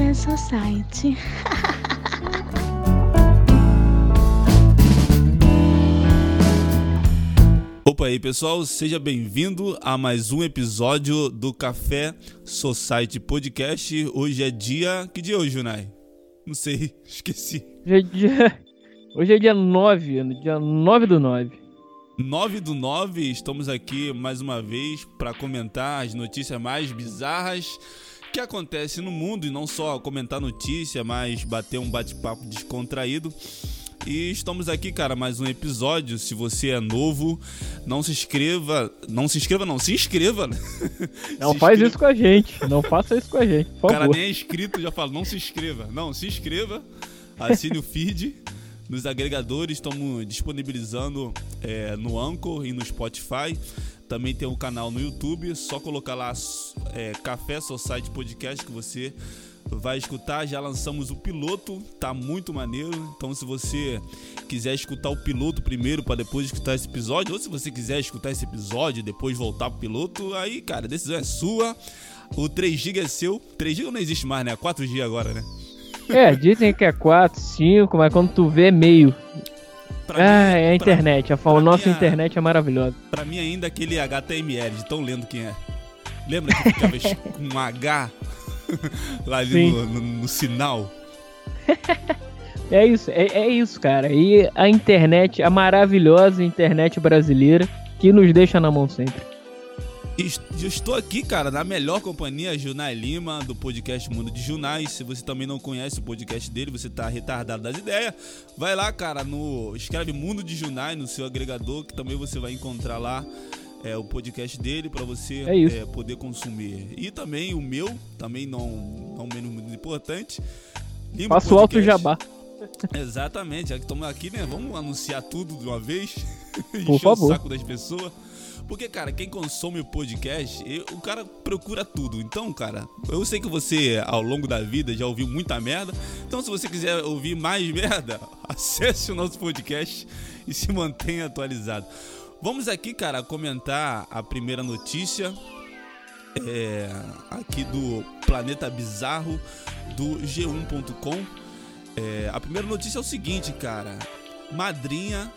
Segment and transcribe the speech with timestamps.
[0.00, 1.16] Café Society.
[7.84, 14.10] Opa aí pessoal, seja bem-vindo a mais um episódio do Café Society Podcast.
[14.14, 15.06] Hoje é dia.
[15.12, 15.92] Que dia é hoje, Junai?
[16.46, 17.62] Não sei, esqueci.
[17.84, 18.60] Hoje é dia,
[19.14, 21.50] hoje é dia 9, dia 9 do 9.
[22.18, 27.66] 9 do 9, estamos aqui mais uma vez para comentar as notícias mais bizarras
[28.32, 33.32] que acontecem no mundo e não só comentar notícia, mas bater um bate-papo descontraído.
[34.06, 36.18] E estamos aqui, cara, mais um episódio.
[36.18, 37.38] Se você é novo,
[37.84, 38.90] não se inscreva.
[39.08, 40.46] Não se inscreva, não, se inscreva.
[40.46, 40.56] Né?
[41.38, 41.88] Não se faz inscreva.
[41.88, 42.68] isso com a gente.
[42.68, 43.68] Não faça isso com a gente.
[43.80, 45.88] Por o cara nem é inscrito, já fala, não se inscreva.
[45.92, 46.82] Não, se inscreva,
[47.38, 48.36] assine o feed.
[48.88, 53.56] Nos agregadores, estamos disponibilizando é, no Anchor e no Spotify.
[54.10, 56.32] Também tem um canal no YouTube, só colocar lá
[56.92, 59.14] é, Café Society Podcast que você
[59.66, 60.44] vai escutar.
[60.46, 62.90] Já lançamos o piloto, tá muito maneiro.
[63.16, 64.00] Então, se você
[64.48, 68.32] quiser escutar o piloto primeiro para depois escutar esse episódio, ou se você quiser escutar
[68.32, 71.76] esse episódio e depois voltar pro piloto, aí, cara, a decisão é sua.
[72.36, 73.40] O 3GB é seu.
[73.56, 74.56] 3GB não existe mais, né?
[74.56, 75.44] 4G agora, né?
[76.08, 79.14] É, dizem que é 4, 5, mas quando tu vê é meio.
[80.12, 81.36] Pra ah, mim, é a internet.
[81.36, 82.94] Pra, a nossa minha, internet é maravilhosa.
[83.10, 85.54] Pra mim ainda aquele HTML, de tão lendo quem é.
[86.28, 86.98] Lembra que ficava
[87.32, 88.10] com um H
[89.26, 90.92] lá ali no, no, no, sinal.
[92.70, 94.12] é isso, é, é isso, cara.
[94.12, 99.29] E a internet, a maravilhosa internet brasileira, que nos deixa na mão sempre.
[100.20, 104.86] Estou aqui, cara, na melhor companhia, Junai Lima, do podcast Mundo de Junai.
[104.86, 108.12] Se você também não conhece o podcast dele, você tá retardado das ideias,
[108.54, 112.52] vai lá, cara, no escreve Mundo de Junai no seu agregador, que também você vai
[112.52, 113.24] encontrar lá
[113.82, 116.92] é, o podcast dele para você é é, poder consumir.
[116.98, 118.68] E também o meu, também não,
[119.16, 120.42] não menos muito importante.
[121.28, 122.18] Faça o alto jabá.
[122.94, 124.46] Exatamente, já que estamos aqui, né?
[124.46, 126.14] Vamos anunciar tudo de uma vez.
[126.84, 127.24] Por favor.
[127.24, 128.12] o saco das pessoas.
[128.66, 132.20] Porque, cara, quem consome o podcast, o cara procura tudo.
[132.20, 135.92] Então, cara, eu sei que você, ao longo da vida, já ouviu muita merda.
[136.26, 140.06] Então, se você quiser ouvir mais merda, acesse o nosso podcast
[140.46, 141.86] e se mantenha atualizado.
[142.42, 145.34] Vamos aqui, cara, comentar a primeira notícia
[146.46, 146.88] é,
[147.30, 149.40] aqui do Planeta Bizarro
[149.96, 151.24] do G1.com.
[151.96, 153.98] É, a primeira notícia é o seguinte, cara.
[154.52, 155.30] Madrinha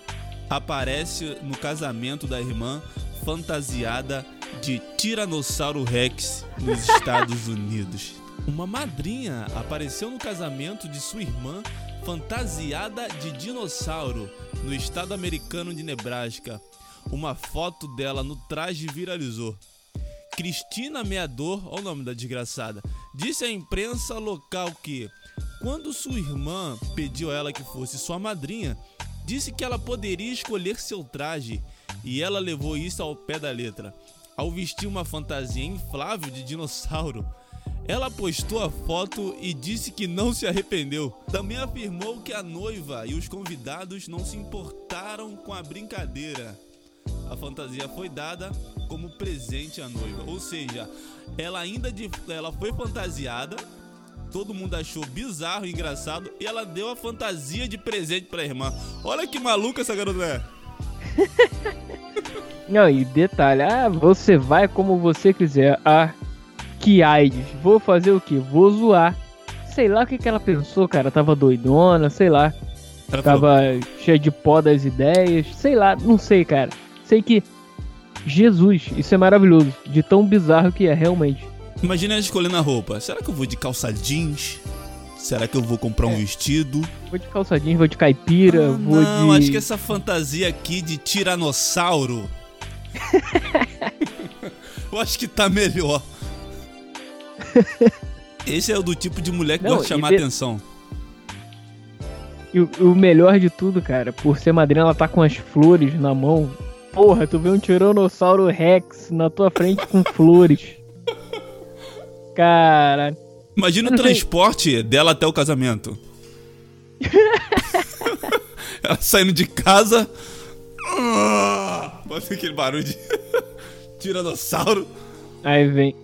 [0.49, 2.81] aparece no casamento da irmã
[3.23, 4.25] fantasiada
[4.61, 8.13] de Tiranossauro Rex nos Estados Unidos.
[8.47, 11.63] Uma madrinha apareceu no casamento de sua irmã
[12.05, 14.29] fantasiada de dinossauro
[14.63, 16.59] no estado americano de Nebraska
[17.11, 19.57] uma foto dela no traje viralizou.
[20.35, 22.81] Cristina Meador, olha o nome da desgraçada,
[23.13, 25.09] disse à imprensa local que,
[25.61, 28.77] quando sua irmã pediu a ela que fosse sua madrinha,
[29.25, 31.61] disse que ela poderia escolher seu traje
[32.03, 33.93] e ela levou isso ao pé da letra.
[34.35, 37.25] Ao vestir uma fantasia inflável de dinossauro,
[37.87, 41.11] ela postou a foto e disse que não se arrependeu.
[41.31, 46.57] Também afirmou que a noiva e os convidados não se importaram com a brincadeira
[47.29, 48.51] a fantasia foi dada
[48.87, 50.23] como presente à noiva.
[50.27, 50.89] Ou seja,
[51.37, 53.55] ela ainda de, ela foi fantasiada,
[54.31, 58.73] todo mundo achou bizarro e engraçado, e ela deu a fantasia de presente pra irmã.
[59.03, 60.43] Olha que maluca essa garota é.
[62.73, 65.79] Não, e detalhe, ah, você vai como você quiser.
[65.85, 66.09] Ah,
[66.79, 67.45] que AIDS.
[67.61, 68.35] Vou fazer o que?
[68.35, 69.15] Vou zoar.
[69.73, 71.09] Sei lá o que, que ela pensou, cara.
[71.09, 72.53] Tava doidona, sei lá.
[73.11, 73.79] Ela Tava falou...
[73.99, 75.47] cheia de pó das ideias.
[75.55, 76.69] Sei lá, não sei, cara
[77.13, 77.43] sei que.
[78.25, 79.73] Jesus, isso é maravilhoso.
[79.85, 81.45] De tão bizarro que é, realmente.
[81.81, 82.99] Imagina escolhendo a roupa.
[82.99, 84.59] Será que eu vou de calça jeans?
[85.17, 86.17] Será que eu vou comprar um é.
[86.17, 86.81] vestido?
[87.09, 89.37] Vou de calça jeans, vou de caipira, ah, vou não, de.
[89.37, 92.29] acho que essa fantasia aqui de tiranossauro.
[94.91, 96.01] eu acho que tá melhor.
[98.45, 100.15] Esse é o do tipo de mulher que não, gosta de chamar de...
[100.15, 100.61] atenção.
[102.53, 105.99] E o, o melhor de tudo, cara, por ser madrinha, ela tá com as flores
[105.99, 106.51] na mão
[106.93, 110.61] porra, tu vê um Tiranossauro Rex na tua frente com flores.
[112.35, 113.17] Cara.
[113.57, 114.83] Imagina o transporte sei.
[114.83, 115.97] dela até o casamento.
[118.81, 120.09] Ela saindo de casa.
[122.07, 122.97] Pode ser aquele barulho de
[123.99, 124.87] Tiranossauro.
[125.43, 125.95] Aí vem.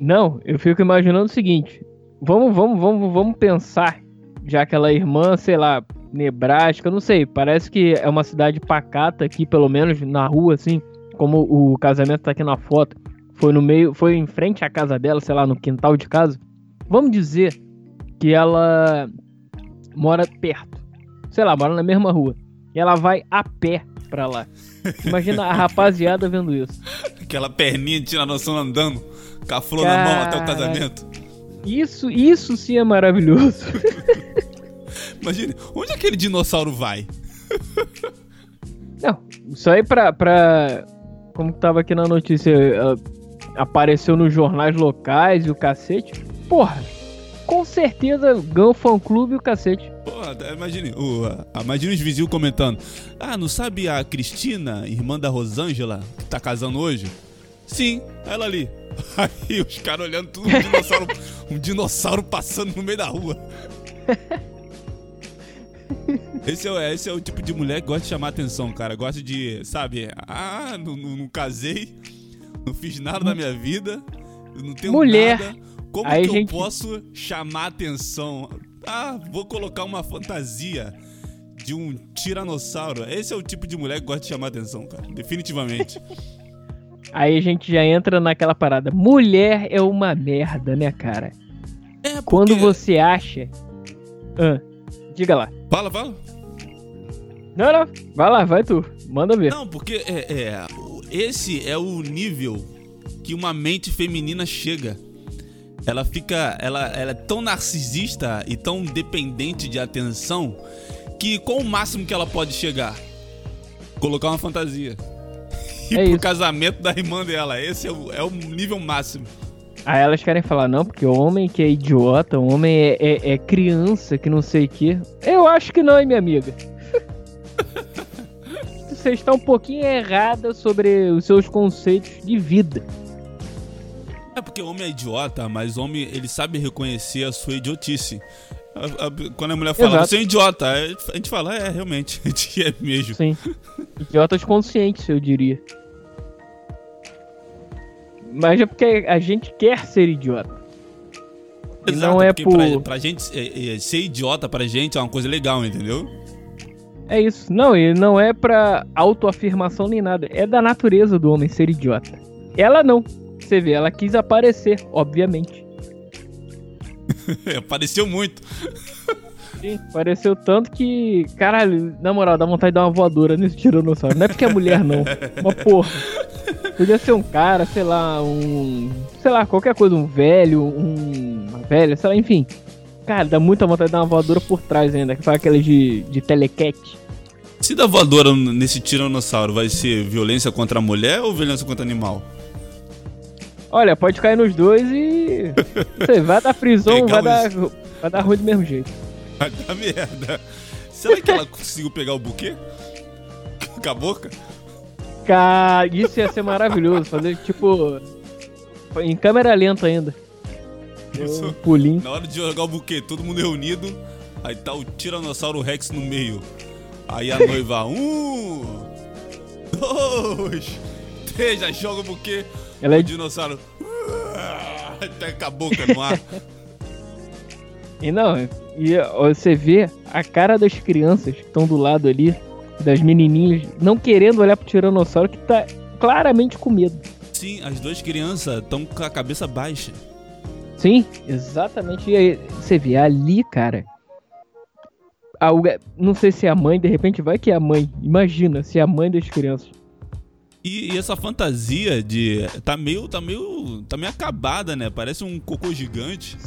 [0.00, 1.84] Não, eu fico imaginando o seguinte.
[2.20, 4.00] Vamos, vamos, vamos, vamos pensar.
[4.44, 9.44] Já aquela irmã, sei lá, Nebraska, não sei, parece que é uma cidade pacata aqui,
[9.44, 10.80] pelo menos na rua, assim,
[11.16, 12.96] como o casamento tá aqui na foto,
[13.34, 16.38] foi no meio, foi em frente à casa dela, sei lá, no quintal de casa.
[16.88, 17.52] Vamos dizer
[18.20, 19.08] que ela
[19.96, 20.80] mora perto.
[21.30, 22.36] Sei lá, mora na mesma rua.
[22.74, 24.46] E ela vai a pé pra lá.
[25.04, 26.80] Imagina a rapaziada vendo isso.
[27.20, 29.02] Aquela perninha de tiranossauro andando,
[29.46, 31.06] com a flor na mão até o casamento.
[31.64, 33.64] Isso, isso sim é maravilhoso.
[35.20, 37.06] Imagine, onde aquele dinossauro vai?
[39.02, 39.18] Não,
[39.50, 40.84] isso aí pra, pra.
[41.34, 42.54] Como tava aqui na notícia,
[43.56, 46.24] apareceu nos jornais locais e o cacete.
[46.48, 46.82] Porra,
[47.46, 49.90] com certeza ganhou o fã clube e o cacete.
[50.04, 51.24] Porra, imagine, o,
[51.60, 52.78] imagine os vizinhos comentando.
[53.18, 57.06] Ah, não sabe a Cristina, irmã da Rosângela, que tá casando hoje?
[57.66, 58.68] Sim, ela ali.
[59.16, 61.06] Aí os caras olhando tudo, um dinossauro,
[61.50, 63.36] um dinossauro passando no meio da rua.
[66.46, 68.94] Esse é, esse é o tipo de mulher que gosta de chamar atenção, cara.
[68.94, 71.94] Gosta de, sabe, ah, não, não, não casei,
[72.66, 74.02] não fiz nada na minha vida,
[74.62, 75.38] não tenho mulher.
[75.38, 75.56] nada.
[75.94, 76.52] Como Aí que gente...
[76.52, 78.50] eu posso chamar atenção?
[78.84, 80.92] Ah, vou colocar uma fantasia
[81.64, 83.08] de um tiranossauro.
[83.08, 85.06] Esse é o tipo de mulher que gosta de chamar atenção, cara.
[85.14, 86.00] Definitivamente.
[87.14, 88.90] Aí a gente já entra naquela parada.
[88.90, 91.30] Mulher é uma merda, né, cara?
[92.02, 92.22] É porque...
[92.24, 93.48] Quando você acha.
[94.36, 94.60] Ah,
[95.14, 95.48] diga lá.
[95.70, 96.12] Fala, fala.
[97.56, 97.86] Não, não.
[98.16, 98.84] Vai lá, vai tu.
[99.08, 99.52] Manda ver.
[99.52, 100.66] Não, porque é, é,
[101.08, 102.56] esse é o nível
[103.22, 104.96] que uma mente feminina chega.
[105.86, 106.56] Ela fica.
[106.60, 110.56] Ela, ela é tão narcisista e tão dependente de atenção
[111.18, 112.94] que qual o máximo que ela pode chegar?
[114.00, 114.96] Colocar uma fantasia.
[115.90, 116.20] E é pro isso.
[116.20, 117.60] casamento da irmã dela.
[117.60, 119.26] Esse é o, é o nível máximo.
[119.84, 123.32] Aí elas querem falar, não, porque o homem que é idiota, o homem é, é,
[123.32, 124.98] é criança, que não sei o quê.
[125.22, 126.54] Eu acho que não, hein, minha amiga.
[128.88, 132.82] Você está um pouquinho errada sobre os seus conceitos de vida.
[134.36, 138.20] É porque o homem é idiota, mas o homem ele sabe reconhecer a sua idiotice.
[139.36, 140.08] Quando a mulher fala, Exato.
[140.08, 143.14] você é idiota, a gente fala, é, realmente, a gente é mesmo.
[143.14, 143.36] Sim.
[144.00, 145.60] Idiotas conscientes, eu diria.
[148.32, 150.64] Mas é porque a gente quer ser idiota.
[151.86, 152.56] Exato, não é por...
[152.56, 156.08] pra, pra gente, é, é, ser idiota pra gente é uma coisa legal, entendeu?
[157.08, 157.52] É isso.
[157.52, 160.26] Não, e não é pra autoafirmação nem nada.
[160.30, 162.18] É da natureza do homem ser idiota.
[162.56, 163.04] Ela não.
[163.40, 165.64] Você vê, ela quis aparecer, obviamente.
[167.56, 168.42] Apareceu muito.
[169.60, 174.14] Sim, apareceu tanto que, caralho, na moral, dá vontade de dar uma voadora nesse tiranossauro.
[174.14, 175.04] Não é porque é mulher, não.
[175.40, 175.90] Uma porra.
[176.76, 178.90] Podia ser um cara, sei lá, um.
[179.22, 181.46] Sei lá, qualquer coisa, um velho, um.
[181.48, 182.46] Uma velha, sei lá, enfim.
[183.06, 186.02] Cara, dá muita vontade de dar uma voadora por trás ainda, que faz aquelas de,
[186.10, 186.98] de telequete.
[187.58, 191.88] Se dá voadora nesse tiranossauro, vai ser violência contra a mulher ou violência contra o
[191.88, 192.22] animal?
[193.74, 195.52] Olha, pode cair nos dois e.
[195.98, 198.88] Você vai dar prisão, vai dar, vai dar ruim do mesmo jeito.
[199.36, 200.40] Vai dar merda.
[200.92, 202.54] Será que ela conseguiu pegar o buquê?
[203.82, 204.30] Com a boca?
[205.26, 207.06] Cara, isso ia ser maravilhoso.
[207.06, 208.00] Fazer tipo.
[209.02, 210.14] Em câmera lenta ainda.
[211.18, 212.00] Um pulinho.
[212.00, 213.92] Na hora de jogar o buquê, todo mundo reunido.
[214.44, 216.40] Aí tá o Tiranossauro Rex no meio.
[217.08, 218.84] Aí a noiva, um,
[219.76, 220.78] dois,
[221.34, 222.44] três, já joga o buquê.
[222.84, 222.98] Ela é...
[222.98, 223.58] O dinossauro
[225.00, 226.20] até com a boca no ar.
[228.02, 228.36] E não,
[228.76, 228.98] e
[229.32, 232.36] você vê a cara das crianças que estão do lado ali,
[232.80, 235.64] das menininhas, não querendo olhar pro tiranossauro que tá
[235.98, 237.00] claramente com medo.
[237.32, 239.90] Sim, as duas crianças estão com a cabeça baixa.
[240.76, 242.10] Sim, exatamente.
[242.10, 243.86] E aí, você vê ali, cara.
[245.40, 245.48] A,
[245.96, 247.90] não sei se é a mãe, de repente vai que é a mãe.
[248.02, 249.70] Imagina, se é a mãe das crianças.
[250.64, 252.46] E, e, essa fantasia de.
[252.64, 253.06] Tá meio.
[253.06, 253.82] tá meio.
[253.86, 254.88] tá meio acabada, né?
[254.88, 256.38] Parece um cocô gigante.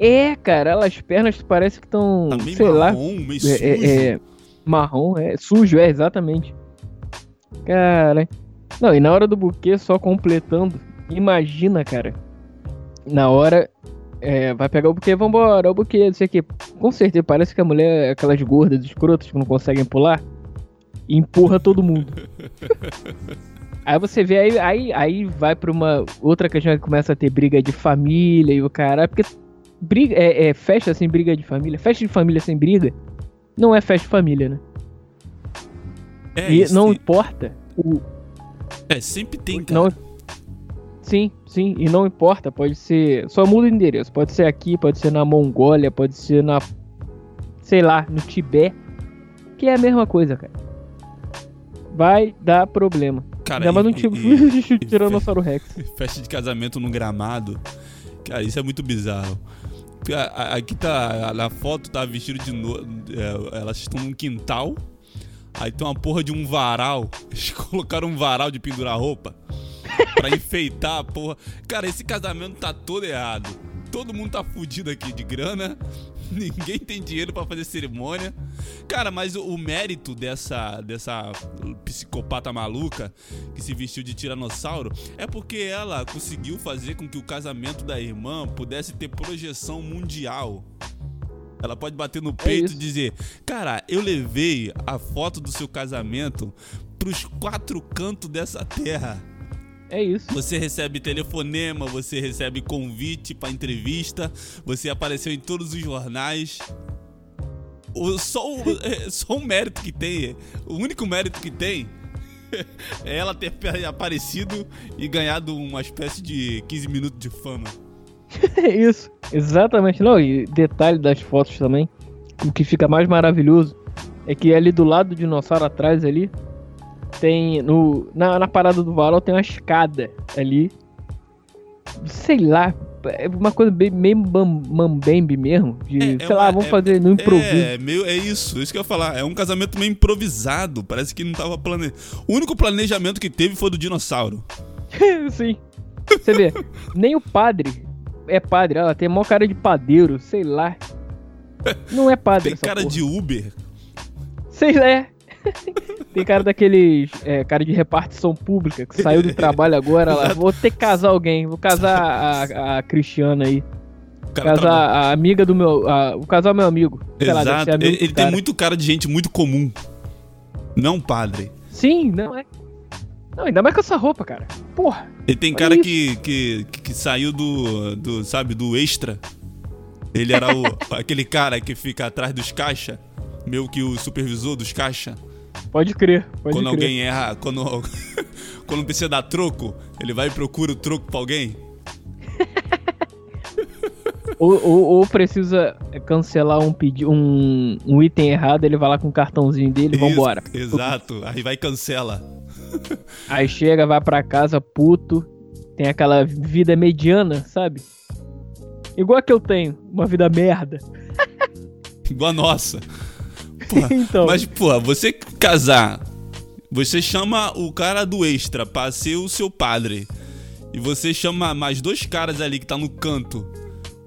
[0.00, 2.28] É, cara, as pernas parecem que estão.
[2.28, 3.64] Tá meio sei marrom, lá, meio é, sujo.
[3.64, 4.20] É, é,
[4.64, 6.52] marrom, é sujo, é, exatamente.
[7.64, 8.28] Cara.
[8.80, 10.74] Não, e na hora do buquê, só completando,
[11.08, 12.12] imagina, cara.
[13.06, 13.70] Na hora.
[14.18, 16.42] É, vai pegar o buquê, vambora, o buquê, não sei o que.
[16.80, 20.20] Com certeza, parece que a mulher é aquelas gordas, escrotas que não conseguem pular
[21.08, 22.12] e empurra todo mundo.
[23.84, 27.30] aí você vê, aí, aí, aí vai pra uma outra questão que começa a ter
[27.30, 29.06] briga de família e o cara.
[29.06, 29.22] Porque
[29.80, 31.78] briga, é, é, festa sem briga de família.
[31.78, 32.92] Festa de família sem briga
[33.56, 34.58] não é festa de família, né?
[36.34, 38.00] É, e não importa o.
[38.88, 39.80] É, sempre tem, cara.
[39.80, 39.88] Não,
[41.00, 43.28] sim, sim, e não importa, pode ser.
[43.30, 44.12] Só muda o endereço.
[44.12, 46.58] Pode ser aqui, pode ser na Mongólia, pode ser na.
[47.62, 48.76] Sei lá, no Tibete.
[49.56, 50.65] Que é a mesma coisa, cara
[51.96, 53.24] vai dar problema.
[53.44, 55.64] Cara, Ainda mais um tipo de Tiranossauro Rex.
[55.96, 57.58] Festa de casamento no gramado.
[58.24, 59.38] Cara, isso é muito bizarro.
[60.52, 61.32] Aqui tá.
[61.34, 62.86] Na foto tá vestido de novo.
[63.10, 64.76] É, elas estão num quintal.
[65.54, 67.08] Aí tem uma porra de um varal.
[67.30, 69.34] Eles colocaram um varal de pendurar roupa.
[70.14, 71.36] pra enfeitar a porra.
[71.66, 73.48] Cara, esse casamento tá todo errado.
[73.96, 75.74] Todo mundo tá fudido aqui de grana.
[76.30, 78.34] Ninguém tem dinheiro para fazer cerimônia.
[78.86, 81.32] Cara, mas o, o, mérito dessa, dessa
[81.82, 83.10] psicopata maluca
[83.54, 87.98] que se vestiu de tiranossauro é porque ela conseguiu fazer com que o casamento da
[87.98, 90.62] irmã pudesse ter projeção mundial.
[91.62, 93.14] Ela pode bater no é peito é e dizer:
[93.46, 96.52] Cara, eu levei a foto do seu casamento
[96.98, 99.35] pros quatro cantos dessa terra.
[99.88, 100.26] É isso.
[100.32, 104.32] Você recebe telefonema, você recebe convite para entrevista,
[104.64, 106.58] você apareceu em todos os jornais.
[107.94, 111.88] O, só, o, é, só um mérito que tem, o único mérito que tem
[113.04, 113.52] é ela ter
[113.86, 114.66] aparecido
[114.98, 117.68] e ganhado uma espécie de 15 minutos de fama.
[118.68, 120.02] Isso, exatamente.
[120.02, 121.88] Não, e detalhe das fotos também,
[122.44, 123.76] o que fica mais maravilhoso
[124.26, 126.30] é que ali do lado do dinossauro atrás ali,
[127.20, 130.70] tem no na, na parada do varal tem uma escada ali.
[132.04, 135.78] Sei lá, é uma coisa bem, meio mambembe mesmo.
[135.86, 137.56] De, é, é sei é lá, uma, vamos é, fazer no improviso.
[137.56, 139.16] É, meio, é isso, isso que eu ia falar.
[139.16, 140.82] É um casamento meio improvisado.
[140.82, 141.96] Parece que não tava planejado.
[142.26, 144.44] O único planejamento que teve foi do dinossauro.
[145.30, 145.56] Sim.
[146.08, 146.52] Você vê,
[146.94, 147.86] nem o padre
[148.28, 150.76] é padre, ela tem maior cara de padeiro, sei lá.
[151.90, 152.50] Não é padre.
[152.50, 152.92] Tem cara porra.
[152.92, 153.52] de Uber.
[154.50, 155.08] Sei lá, é.
[156.12, 157.10] Tem cara daqueles.
[157.24, 160.32] É, cara de repartição pública que saiu do trabalho agora lá.
[160.32, 161.46] Vou ter que casar alguém.
[161.46, 163.62] Vou casar a, a Cristiana aí.
[164.32, 164.76] Casar traba...
[164.76, 165.88] a amiga do meu.
[165.88, 167.00] A, vou casar meu amigo.
[167.20, 167.48] Exato.
[167.48, 169.70] Lá, amigo ele, ele tem muito cara de gente muito comum.
[170.74, 171.50] Não padre.
[171.70, 172.44] Sim, não é.
[173.36, 174.46] Não, ainda mais com essa roupa, cara.
[174.74, 175.08] Porra.
[175.28, 178.24] Ele tem cara que, que, que, saiu do, do.
[178.24, 179.18] Sabe, do extra.
[180.14, 180.64] Ele era o,
[180.96, 182.98] aquele cara que fica atrás dos caixa.
[183.46, 185.14] Meio que o supervisor dos caixa.
[185.76, 186.74] Pode crer, pode Quando crer.
[186.74, 187.62] alguém erra, quando,
[188.66, 191.54] quando precisa dar troco, ele vai e procura o troco pra alguém.
[194.40, 199.08] ou, ou, ou, precisa cancelar um, pedi um, um item errado, ele vai lá com
[199.08, 200.42] o cartãozinho dele e vambora.
[200.54, 202.22] Exato, aí vai e cancela.
[203.28, 205.26] Aí chega, vai pra casa puto,
[205.76, 207.82] tem aquela vida mediana, sabe?
[208.96, 210.78] Igual a que eu tenho, uma vida merda.
[212.10, 212.80] Igual a nossa.
[213.68, 214.26] Porra, então.
[214.26, 216.00] Mas, porra, você casar,
[216.70, 220.06] você chama o cara do extra pra ser o seu padre.
[220.72, 223.46] E você chama mais dois caras ali que tá no canto,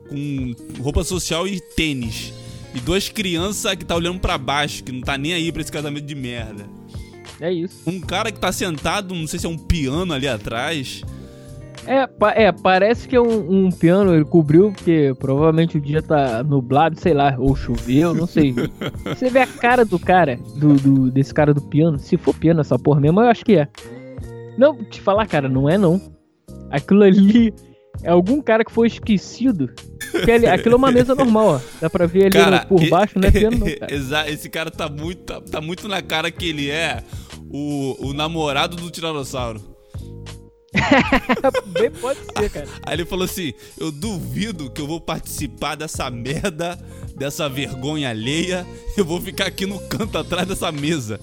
[0.08, 2.32] com roupa social e tênis.
[2.76, 5.72] E duas crianças que tá olhando para baixo, que não tá nem aí pra esse
[5.72, 6.68] casamento de merda.
[7.42, 7.78] É isso.
[7.88, 11.02] Um cara que tá sentado, não sei se é um piano ali atrás.
[11.90, 12.08] É,
[12.44, 17.00] é, parece que é um, um, piano, ele cobriu, porque provavelmente o dia tá nublado,
[17.00, 18.54] sei lá, ou choveu, não sei.
[19.04, 22.62] Você vê a cara do cara, do, do, desse cara do piano, se for piano
[22.62, 23.68] essa porra mesmo, eu acho que é.
[24.56, 26.00] Não, te falar, cara, não é não.
[26.70, 27.52] Aquilo ali
[28.04, 29.72] é algum cara que foi esquecido.
[30.32, 31.60] Ali, aquilo é uma mesa normal, ó.
[31.82, 34.30] Dá pra ver ali cara, por baixo, não é piano não, cara.
[34.32, 37.02] Esse cara tá muito, tá, tá muito na cara que ele é
[37.50, 39.79] o, o namorado do Tiranossauro.
[41.68, 42.68] Bem pode ser, cara.
[42.86, 46.78] Aí ele falou assim: Eu duvido que eu vou participar dessa merda,
[47.16, 48.66] dessa vergonha alheia.
[48.96, 51.20] Eu vou ficar aqui no canto atrás dessa mesa.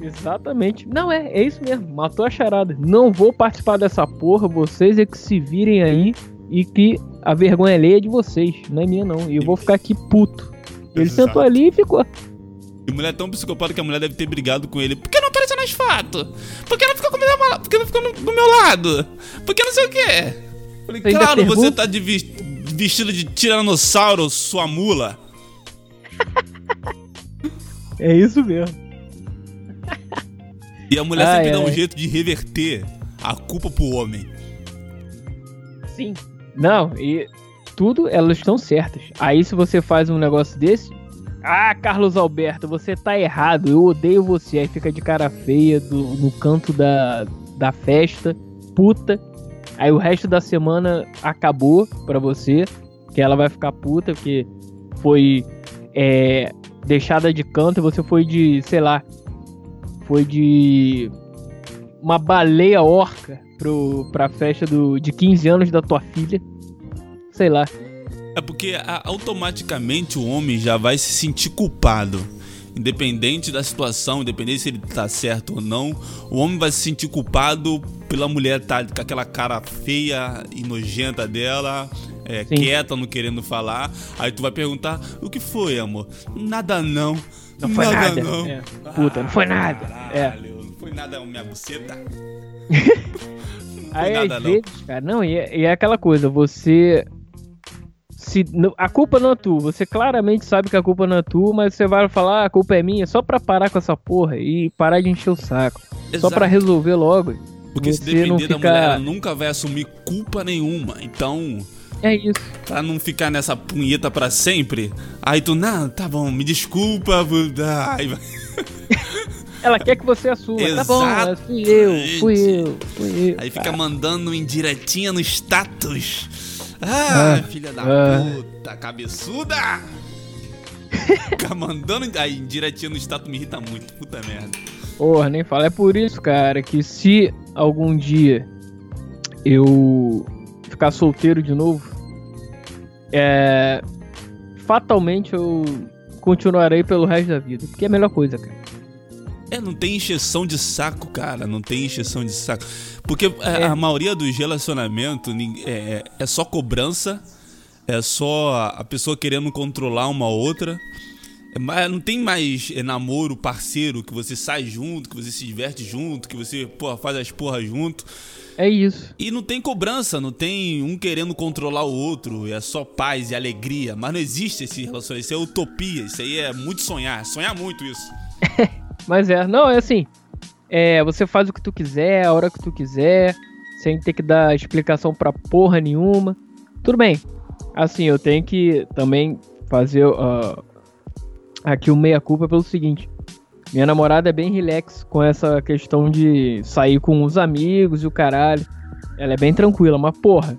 [0.00, 0.88] Exatamente.
[0.88, 1.88] Não, é, é isso mesmo.
[1.88, 2.76] Matou a charada.
[2.78, 4.46] Não vou participar dessa porra.
[4.48, 6.14] Vocês é que se virem aí
[6.50, 8.54] e que a vergonha alheia é de vocês.
[8.70, 9.30] Não é minha, não.
[9.30, 10.52] E eu vou ficar aqui puto.
[10.94, 11.28] Ele Exato.
[11.28, 12.04] sentou ali e ficou.
[12.88, 14.96] E mulher é tão psicopata que a mulher deve ter brigado com ele.
[14.96, 16.26] Por que não apareceu nas fotos?
[16.66, 19.06] Por que não ficou, meu, Por que não ficou no, do meu lado?
[19.44, 20.34] Por que não sei o quê?
[20.86, 25.18] Falei, claro, você tá de vestido de tiranossauro, sua mula.
[28.00, 28.74] é isso mesmo.
[30.90, 31.52] E a mulher ah, sempre é.
[31.52, 32.86] dá um jeito de reverter
[33.22, 34.26] a culpa pro homem.
[35.94, 36.14] Sim.
[36.56, 37.28] Não, e
[37.76, 39.02] tudo elas estão certas.
[39.18, 40.90] Aí se você faz um negócio desse,
[41.48, 43.70] ah, Carlos Alberto, você tá errado.
[43.70, 44.58] Eu odeio você.
[44.58, 47.24] Aí fica de cara feia do, no canto da,
[47.56, 48.36] da festa,
[48.76, 49.18] puta.
[49.78, 52.66] Aí o resto da semana acabou pra você.
[53.14, 54.46] Que ela vai ficar puta, porque
[54.96, 55.42] foi
[55.94, 56.52] é,
[56.86, 59.02] deixada de canto e você foi de, sei lá,
[60.04, 61.10] foi de
[62.02, 66.38] uma baleia orca pro, pra festa do, de 15 anos da tua filha.
[67.32, 67.64] Sei lá.
[68.34, 72.24] É porque automaticamente o homem já vai se sentir culpado.
[72.76, 75.90] Independente da situação, independente se ele tá certo ou não,
[76.30, 80.62] o homem vai se sentir culpado pela mulher estar tá com aquela cara feia e
[80.62, 81.90] nojenta dela,
[82.24, 83.90] é, quieta, não querendo falar.
[84.18, 86.06] Aí tu vai perguntar: o que foi, amor?
[86.36, 87.18] Nada não.
[87.58, 87.96] Não foi nada.
[87.96, 88.46] nada não.
[88.46, 88.62] É.
[88.94, 89.84] Puta, não foi nada.
[90.12, 90.30] É.
[90.30, 90.64] Caralho, é.
[90.64, 91.98] Não foi nada, minha buceta.
[93.90, 94.50] Aí nada, às não.
[94.50, 97.04] vezes, cara, não, e é, e é aquela coisa, você
[98.28, 98.44] se
[98.76, 101.74] a culpa não é tua, você claramente sabe que a culpa não é tua, mas
[101.74, 104.70] você vai falar, ah, a culpa é minha, só pra parar com essa porra e
[104.76, 105.80] parar de encher o saco.
[106.12, 106.20] Exato.
[106.20, 107.34] Só pra resolver logo.
[107.72, 108.58] Porque se depender ficar...
[108.58, 110.96] da mulher, ela nunca vai assumir culpa nenhuma.
[111.00, 111.58] Então.
[112.02, 112.40] É isso.
[112.66, 114.92] Pra não ficar nessa punheta pra sempre.
[115.22, 117.26] Aí tu, não, tá bom, me desculpa.
[117.96, 118.18] Ai, vai.
[119.62, 120.60] Ela quer que você assuma.
[120.60, 120.86] Exatamente.
[120.86, 123.36] Tá bom, fui eu, fui eu, fui eu.
[123.38, 126.47] Aí fica mandando indiretinha no status.
[126.80, 128.24] Ah, ah filha da ah.
[128.34, 129.56] puta, cabeçuda!
[131.30, 134.58] Fica mandando aí indiretinha no status me irrita muito, puta merda.
[134.96, 135.66] Porra, nem fala.
[135.66, 138.46] É por isso, cara, que se algum dia
[139.44, 140.26] eu
[140.64, 141.88] ficar solteiro de novo,
[143.12, 143.82] é.
[144.66, 145.64] Fatalmente eu
[146.20, 147.66] continuarei pelo resto da vida.
[147.68, 148.57] Porque é a melhor coisa, cara.
[149.50, 151.46] É, não tem encheção de saco, cara.
[151.46, 152.64] Não tem encheção de saco.
[153.02, 153.64] Porque é.
[153.64, 157.22] a maioria dos relacionamentos é, é, só cobrança,
[157.86, 160.78] é só a pessoa querendo controlar uma outra.
[161.54, 165.46] É mas não tem mais é, namoro, parceiro, que você sai junto, que você se
[165.46, 168.04] diverte junto, que você porra, faz as porras junto.
[168.58, 169.14] É isso.
[169.18, 173.34] E não tem cobrança, não tem um querendo controlar o outro, é só paz e
[173.34, 173.96] alegria.
[173.96, 177.84] Mas não existe esse relacionamento, isso é utopia, isso aí é muito sonhar, sonhar muito
[177.84, 178.02] isso.
[179.06, 180.06] Mas é, não, é assim.
[180.70, 183.34] É, você faz o que tu quiser, a hora que tu quiser,
[183.82, 186.36] sem ter que dar explicação pra porra nenhuma.
[186.82, 187.20] Tudo bem.
[187.74, 189.38] Assim, eu tenho que também
[189.68, 190.62] fazer uh,
[191.64, 193.08] aqui o meia-culpa pelo seguinte.
[193.72, 198.10] Minha namorada é bem relax com essa questão de sair com os amigos e o
[198.10, 198.66] caralho.
[199.18, 200.56] Ela é bem tranquila, mas porra,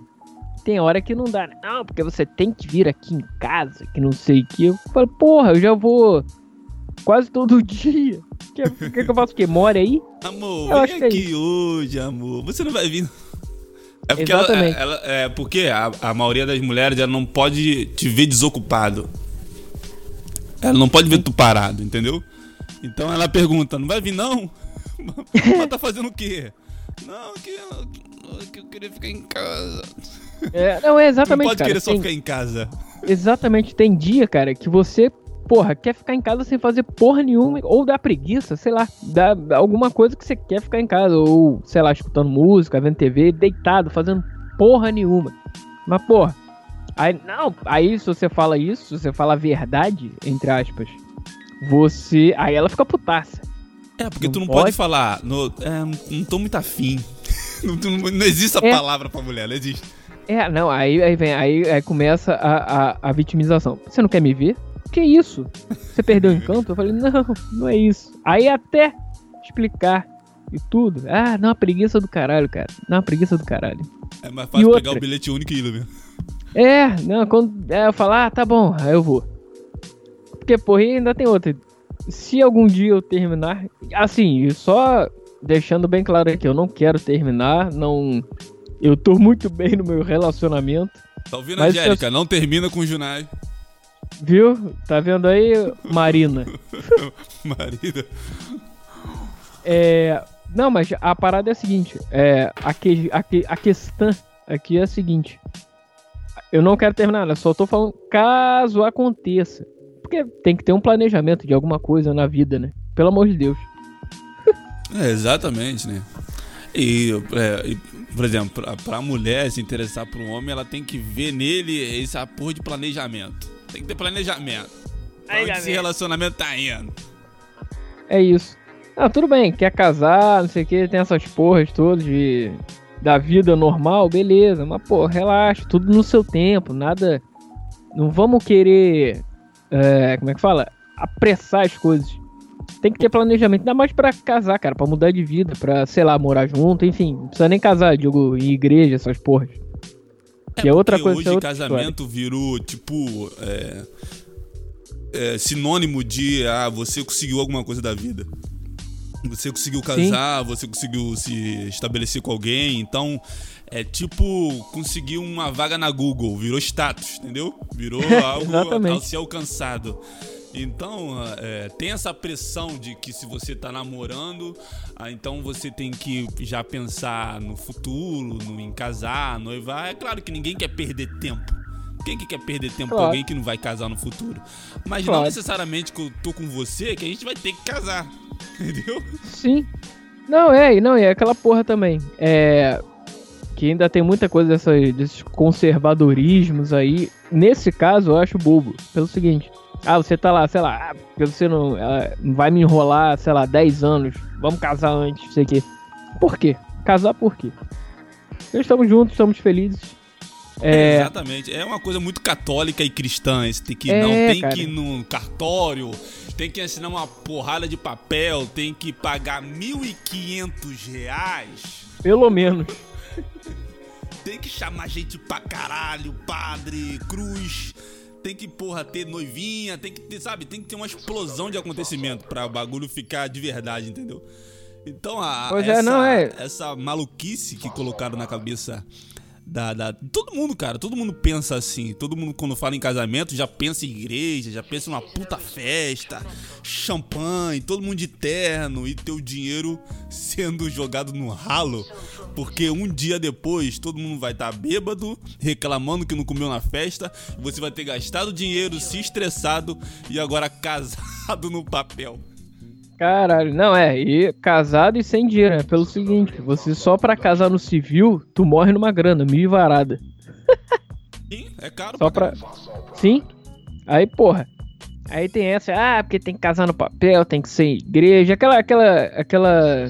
[0.63, 1.47] tem hora que não dá?
[1.63, 4.65] Não, porque você tem que vir aqui em casa, que não sei o que.
[4.65, 6.23] Eu falo, porra, eu já vou
[7.09, 8.19] quase todo dia.
[8.53, 9.47] Quer, quer que eu faça o quê?
[9.47, 9.99] Mora aí?
[10.23, 12.45] Amor, eu vem é aqui é hoje, amor.
[12.45, 13.09] Você não vai vir.
[14.07, 14.77] É porque, Exatamente.
[14.77, 19.09] Ela, ela, é porque a, a maioria das mulheres ela não pode te ver desocupado.
[20.61, 22.23] Ela não pode ver tu parado, entendeu?
[22.83, 24.47] Então ela pergunta, não vai vir não?
[25.57, 26.53] Mas tá fazendo o quê?
[27.07, 27.57] Não, que,
[28.51, 29.81] que eu queria ficar em casa.
[30.53, 31.47] É, não, é exatamente.
[31.47, 32.69] Não pode cara, querer só ficar em casa.
[33.01, 35.11] Exatamente, tem dia, cara, que você
[35.49, 39.35] porra, quer ficar em casa sem fazer porra nenhuma, ou dá preguiça, sei lá, dá
[39.57, 43.31] alguma coisa que você quer ficar em casa, ou, sei lá, escutando música, vendo TV,
[43.31, 44.23] deitado, fazendo
[44.59, 45.33] porra nenhuma.
[45.87, 46.35] Mas, porra,
[46.95, 50.87] aí, não, aí se você fala isso, se você fala a verdade, entre aspas,
[51.67, 53.41] você, aí ela fica putaça.
[53.97, 57.03] É, porque não tu não pode, pode falar, no, é, não tô muito afim.
[57.65, 57.75] não,
[58.11, 58.71] não, existe a é.
[58.71, 59.85] palavra pra mulher, não existe.
[60.27, 63.79] É, não, aí, aí vem, aí, aí começa a, a, a vitimização.
[63.87, 64.55] Você não quer me ver?
[64.91, 65.45] Que isso?
[65.69, 66.71] Você perdeu o encanto?
[66.71, 68.19] Eu falei, não, não é isso.
[68.25, 68.93] Aí até
[69.43, 70.07] explicar
[70.51, 71.03] e tudo.
[71.07, 72.67] Ah, não, a preguiça do caralho, cara.
[72.87, 73.79] Não, a preguiça do caralho.
[74.21, 75.87] É mais fácil pegar o bilhete único e ir, mesmo.
[76.55, 79.23] É, não, quando é, eu falar, ah, tá bom, aí eu vou.
[80.31, 81.55] Porque, porra, ainda tem outra.
[82.07, 85.07] Se algum dia eu terminar, assim, só
[85.41, 88.23] deixando bem claro aqui, eu não quero terminar, não.
[88.81, 90.91] Eu tô muito bem no meu relacionamento.
[91.29, 92.07] Tá ouvindo, Angélica?
[92.07, 92.11] Eu...
[92.11, 93.27] Não termina com o Junai.
[94.21, 94.73] Viu?
[94.87, 96.45] Tá vendo aí, Marina?
[97.43, 98.05] Marina.
[99.63, 104.09] É, não, mas a parada é a seguinte: é, a, que, a, que, a questão
[104.47, 105.39] aqui é a seguinte.
[106.51, 107.35] Eu não quero terminar, né?
[107.35, 109.65] só tô falando caso aconteça.
[110.01, 112.73] Porque tem que ter um planejamento de alguma coisa na vida, né?
[112.95, 113.57] Pelo amor de Deus.
[114.95, 116.01] É, exatamente, né?
[116.73, 117.75] E, é, e
[118.15, 122.01] por exemplo, pra, pra mulher se interessar por um homem, ela tem que ver nele
[122.01, 123.58] essa porra de planejamento.
[123.71, 124.69] Tem que ter planejamento.
[125.25, 126.91] Pra onde esse relacionamento tá indo?
[128.09, 128.57] É isso.
[128.97, 132.51] Ah, tudo bem, quer casar, não sei o que, tem essas porras todas de
[133.01, 137.21] da vida normal, beleza, mas pô, relaxa, tudo no seu tempo, nada.
[137.95, 139.21] Não vamos querer.
[139.71, 140.67] É, como é que fala?
[140.97, 142.09] Apressar as coisas.
[142.81, 146.03] Tem que ter planejamento, ainda mais pra casar, cara, pra mudar de vida, pra, sei
[146.03, 149.49] lá, morar junto, enfim, não precisa nem casar, digo, em igreja, essas porras.
[150.59, 151.19] É, que é outra coisa.
[151.19, 152.11] Hoje é casamento história.
[152.11, 153.83] virou tipo é,
[155.13, 158.25] é, sinônimo de ah você conseguiu alguma coisa da vida.
[159.25, 160.47] Você conseguiu casar, Sim.
[160.47, 163.21] você conseguiu se estabelecer com alguém, então
[163.67, 164.23] é tipo
[164.71, 167.53] conseguir uma vaga na Google, virou status, entendeu?
[167.75, 168.49] Virou algo
[168.87, 169.99] a ser alcançado.
[170.53, 174.57] Então, é, tem essa pressão de que se você está namorando,
[174.95, 179.89] ah, então você tem que já pensar no futuro, no, em casar, noivar.
[179.89, 181.59] É claro que ninguém quer perder tempo.
[182.03, 183.03] Quem que quer perder tempo claro.
[183.03, 184.41] com alguém que não vai casar no futuro?
[184.87, 185.19] Mas claro.
[185.19, 188.09] não necessariamente que eu tô com você que a gente vai ter que casar.
[188.59, 189.03] Entendeu?
[189.23, 189.65] Sim.
[190.27, 191.99] Não, é, não, é aquela porra também.
[192.17, 192.81] É.
[193.55, 194.57] Que ainda tem muita coisa
[194.93, 197.11] desses conservadorismos aí.
[197.29, 198.73] Nesse caso, eu acho bobo.
[198.93, 199.51] Pelo seguinte.
[199.85, 201.75] Ah, você tá lá, sei lá, ah, porque você não,
[202.35, 204.15] vai me enrolar, sei lá, 10 anos.
[204.39, 205.63] Vamos casar antes, não sei o quê.
[206.19, 206.55] Por quê?
[206.85, 207.49] Casar por quê?
[208.53, 209.99] Nós estamos juntos, estamos felizes.
[210.61, 210.97] É...
[210.97, 211.53] Exatamente.
[211.53, 213.47] É uma coisa muito católica e cristã.
[213.47, 214.53] Esse tem que, é, não tem cara.
[214.53, 215.91] que ir no cartório,
[216.35, 221.85] tem que assinar uma porrada de papel, tem que pagar 1.500 reais.
[222.01, 222.67] Pelo menos.
[224.23, 227.73] tem que chamar gente pra caralho, padre, cruz.
[228.23, 231.57] Tem que, porra, ter noivinha, tem que ter, sabe, tem que ter uma explosão de
[231.57, 234.21] acontecimento pra o bagulho ficar de verdade, entendeu?
[234.85, 236.33] Então, a, pois essa, é, não é.
[236.37, 238.85] essa maluquice que colocaram na cabeça
[239.49, 241.93] da, da, Todo mundo, cara, todo mundo pensa assim.
[241.93, 245.37] Todo mundo, quando fala em casamento, já pensa em igreja, já pensa em uma puta
[245.37, 246.25] festa,
[246.61, 251.85] champanhe, todo mundo de terno e teu dinheiro sendo jogado no ralo.
[252.35, 256.61] Porque um dia depois todo mundo vai estar tá bêbado, reclamando que não comeu na
[256.61, 259.77] festa, você vai ter gastado dinheiro, se estressado
[260.09, 262.19] e agora casado no papel.
[262.99, 267.49] Caralho, não é, e casado e sem dinheiro, é pelo seguinte, você só pra casar
[267.49, 269.97] no civil, tu morre numa grana, mil varada.
[271.31, 272.33] Sim, é caro só pra...
[272.95, 273.23] Sim,
[273.87, 274.45] aí porra,
[275.09, 278.59] aí tem essa, ah, porque tem que casar no papel, tem que ser igreja, aquela,
[278.59, 279.87] aquela, aquela,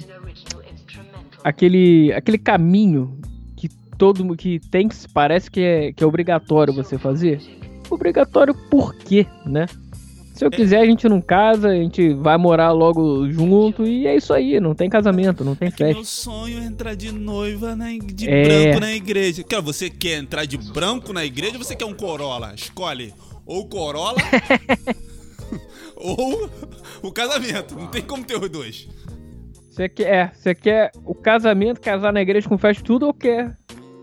[1.44, 3.20] aquele, aquele caminho
[3.58, 7.42] que todo que tem que parece que é, que é obrigatório você fazer.
[7.90, 9.66] Obrigatório por quê, né?
[10.40, 14.16] Se eu quiser, a gente não casa, a gente vai morar logo junto e é
[14.16, 15.96] isso aí, não tem casamento, não tem é festa.
[15.96, 18.70] Meu sonho é entrar de noiva na, de é...
[18.70, 19.44] branco na igreja.
[19.44, 22.54] Cara, você quer entrar de branco na igreja ou você quer um Corolla?
[22.56, 23.14] Escolhe
[23.46, 24.16] ou Corolla
[25.98, 26.50] ou
[27.04, 27.76] o casamento.
[27.76, 28.88] Não tem como ter os dois.
[29.70, 33.58] Você quer, é, você quer o casamento, casar na igreja com festa tudo ou quer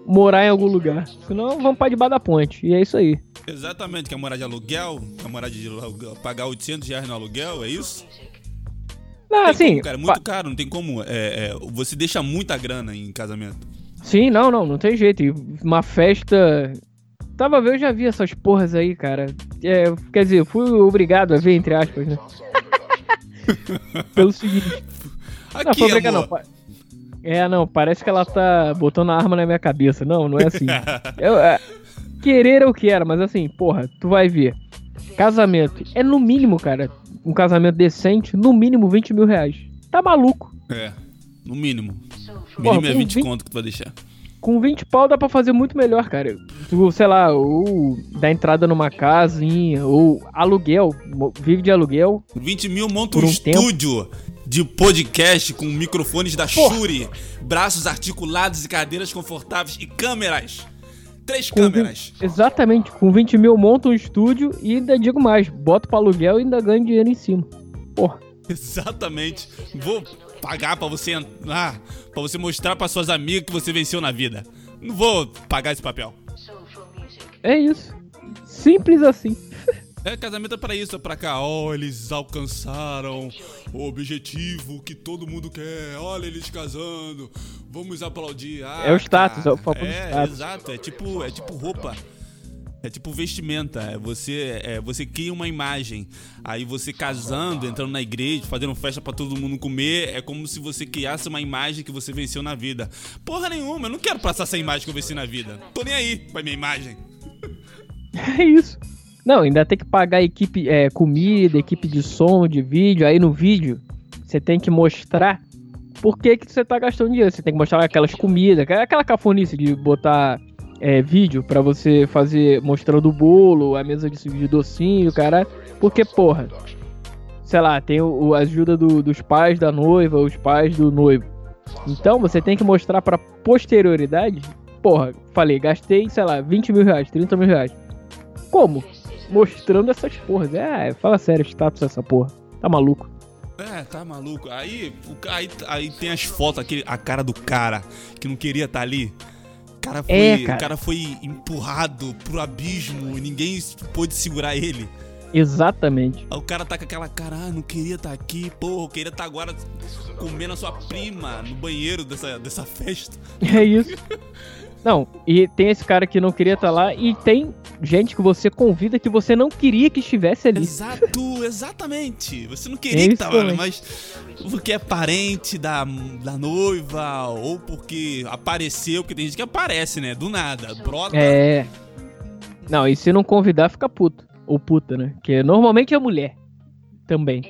[0.05, 1.09] morar em algum lugar?
[1.27, 2.67] Senão vamos pra debaixo da ponte.
[2.67, 3.19] E é isso aí.
[3.47, 7.69] Exatamente, quer morar de aluguel, quer morar de aluguel, pagar 800 reais no aluguel, é
[7.69, 8.05] isso?
[9.31, 9.69] Não, tem assim.
[9.69, 11.03] Como, cara, é muito caro, não tem como.
[11.03, 13.59] É, é, você deixa muita grana em casamento.
[14.03, 15.23] Sim, não, não, não tem jeito.
[15.23, 15.31] E
[15.63, 16.73] uma festa.
[17.37, 19.27] Tava vendo, eu já vi essas porras aí, cara.
[19.63, 22.19] É, quer dizer, eu fui obrigado a ver, entre aspas, né?
[24.15, 24.83] Pelo seguinte.
[25.55, 26.29] Aqui, não, foi obrigado, não.
[27.23, 30.05] É, não, parece que ela tá botando a arma na minha cabeça.
[30.05, 30.67] Não, não é assim.
[31.19, 31.35] eu,
[32.19, 34.55] é, querer eu quero, mas assim, porra, tu vai ver.
[35.17, 35.83] Casamento.
[35.95, 36.91] É no mínimo, cara.
[37.25, 39.57] Um casamento decente, no mínimo 20 mil reais.
[39.91, 40.55] Tá maluco.
[40.69, 40.93] É,
[41.45, 41.93] no mínimo.
[42.59, 43.93] O mínimo porra, é 20, 20 conto que tu vai deixar.
[44.41, 46.37] Com 20 pau dá pra fazer muito melhor, cara.
[46.69, 50.95] Tu, sei lá, ou dar entrada numa casinha, ou aluguel,
[51.41, 52.23] vive de aluguel.
[52.37, 54.17] 20 mil monta um, um estúdio tempo.
[54.47, 56.77] de podcast com microfones da Porra.
[56.77, 57.09] Shure,
[57.43, 60.65] braços articulados e cadeiras confortáveis e câmeras.
[61.27, 62.13] Três com câmeras.
[62.15, 62.91] 20, exatamente.
[62.93, 66.61] Com 20 mil monta um estúdio e ainda digo mais, bota pra aluguel e ainda
[66.61, 67.43] ganha dinheiro em cima.
[67.95, 68.21] Porra.
[68.49, 69.49] Exatamente.
[69.75, 70.05] Vou
[70.41, 71.81] pagar para você entrar,
[72.13, 74.45] para você mostrar para suas amigas que você venceu na vida.
[74.81, 76.15] Não vou pagar esse papel.
[77.43, 77.93] É isso.
[78.45, 79.37] Simples assim.
[80.07, 81.41] É, casamento é pra isso, é pra cá.
[81.41, 83.29] Ó, oh, eles alcançaram
[83.73, 85.97] o objetivo que todo mundo quer.
[85.99, 87.29] Olha eles casando.
[87.69, 88.63] Vamos aplaudir.
[88.63, 89.51] Ah, é o status, cara.
[89.51, 90.35] é o foco é, status.
[90.35, 91.97] Exato, é tipo, é tipo roupa.
[92.85, 93.81] É tipo vestimenta.
[93.81, 96.07] É você, é, você cria uma imagem.
[96.45, 100.61] Aí você casando, entrando na igreja, fazendo festa para todo mundo comer, é como se
[100.61, 102.89] você criasse uma imagem que você venceu na vida.
[103.25, 105.61] Porra nenhuma, eu não quero passar essa imagem que eu venci na vida.
[105.75, 106.97] Tô nem aí com a minha imagem.
[108.39, 108.79] É isso.
[109.27, 113.05] Não, ainda tem que pagar equipe, é, comida, equipe de som, de vídeo.
[113.05, 113.81] Aí no vídeo
[114.25, 115.41] você tem que mostrar
[116.01, 117.33] por que, que você tá gastando dinheiro.
[117.33, 120.41] Você tem que mostrar aquelas comidas, aquela cafonice de botar
[120.81, 125.45] é, vídeo para você fazer mostrando o bolo, a mesa de, de docinho, cara.
[125.81, 126.47] Porque, porra,
[127.43, 131.25] sei lá, tem o, a ajuda do, dos pais da noiva, os pais do noivo.
[131.89, 134.41] Então você tem que mostrar pra posterioridade.
[134.81, 137.73] Porra, falei, gastei, sei lá, 20 mil reais, 30 mil reais.
[138.53, 138.85] Como?
[139.31, 140.55] Mostrando essas porras.
[140.55, 142.31] É, fala sério, status essa porra.
[142.61, 143.09] Tá maluco.
[143.59, 144.51] É, tá maluco.
[144.51, 144.93] Aí,
[145.29, 147.83] aí, aí tem as fotos, aquele, a cara do cara
[148.21, 149.13] que não queria estar tá ali.
[149.77, 150.57] O cara, foi, é, cara.
[150.57, 153.59] o cara foi empurrado pro abismo e ninguém
[153.95, 154.89] pôde segurar ele.
[155.33, 156.27] Exatamente.
[156.31, 158.89] Aí o cara tá com aquela cara, ah, não queria estar tá aqui, porra, eu
[158.89, 159.55] queria estar tá agora
[160.19, 163.17] comendo a sua prima no banheiro dessa, dessa festa.
[163.41, 163.91] É isso.
[164.87, 168.23] Não, e tem esse cara que não queria estar tá lá e tem gente que
[168.23, 170.61] você convida que você não queria que estivesse ali.
[170.61, 172.47] Exato, exatamente.
[172.47, 173.83] Você não queria é que estava ali, mas
[174.49, 175.85] porque é parente da,
[176.23, 180.15] da noiva ou porque apareceu, porque tem gente que aparece, né?
[180.15, 181.17] Do nada, brota.
[181.17, 181.67] É.
[182.71, 184.25] Não, e se não convidar, fica puto.
[184.47, 185.15] Ou puta, né?
[185.25, 186.37] Que normalmente é mulher
[187.09, 187.43] também.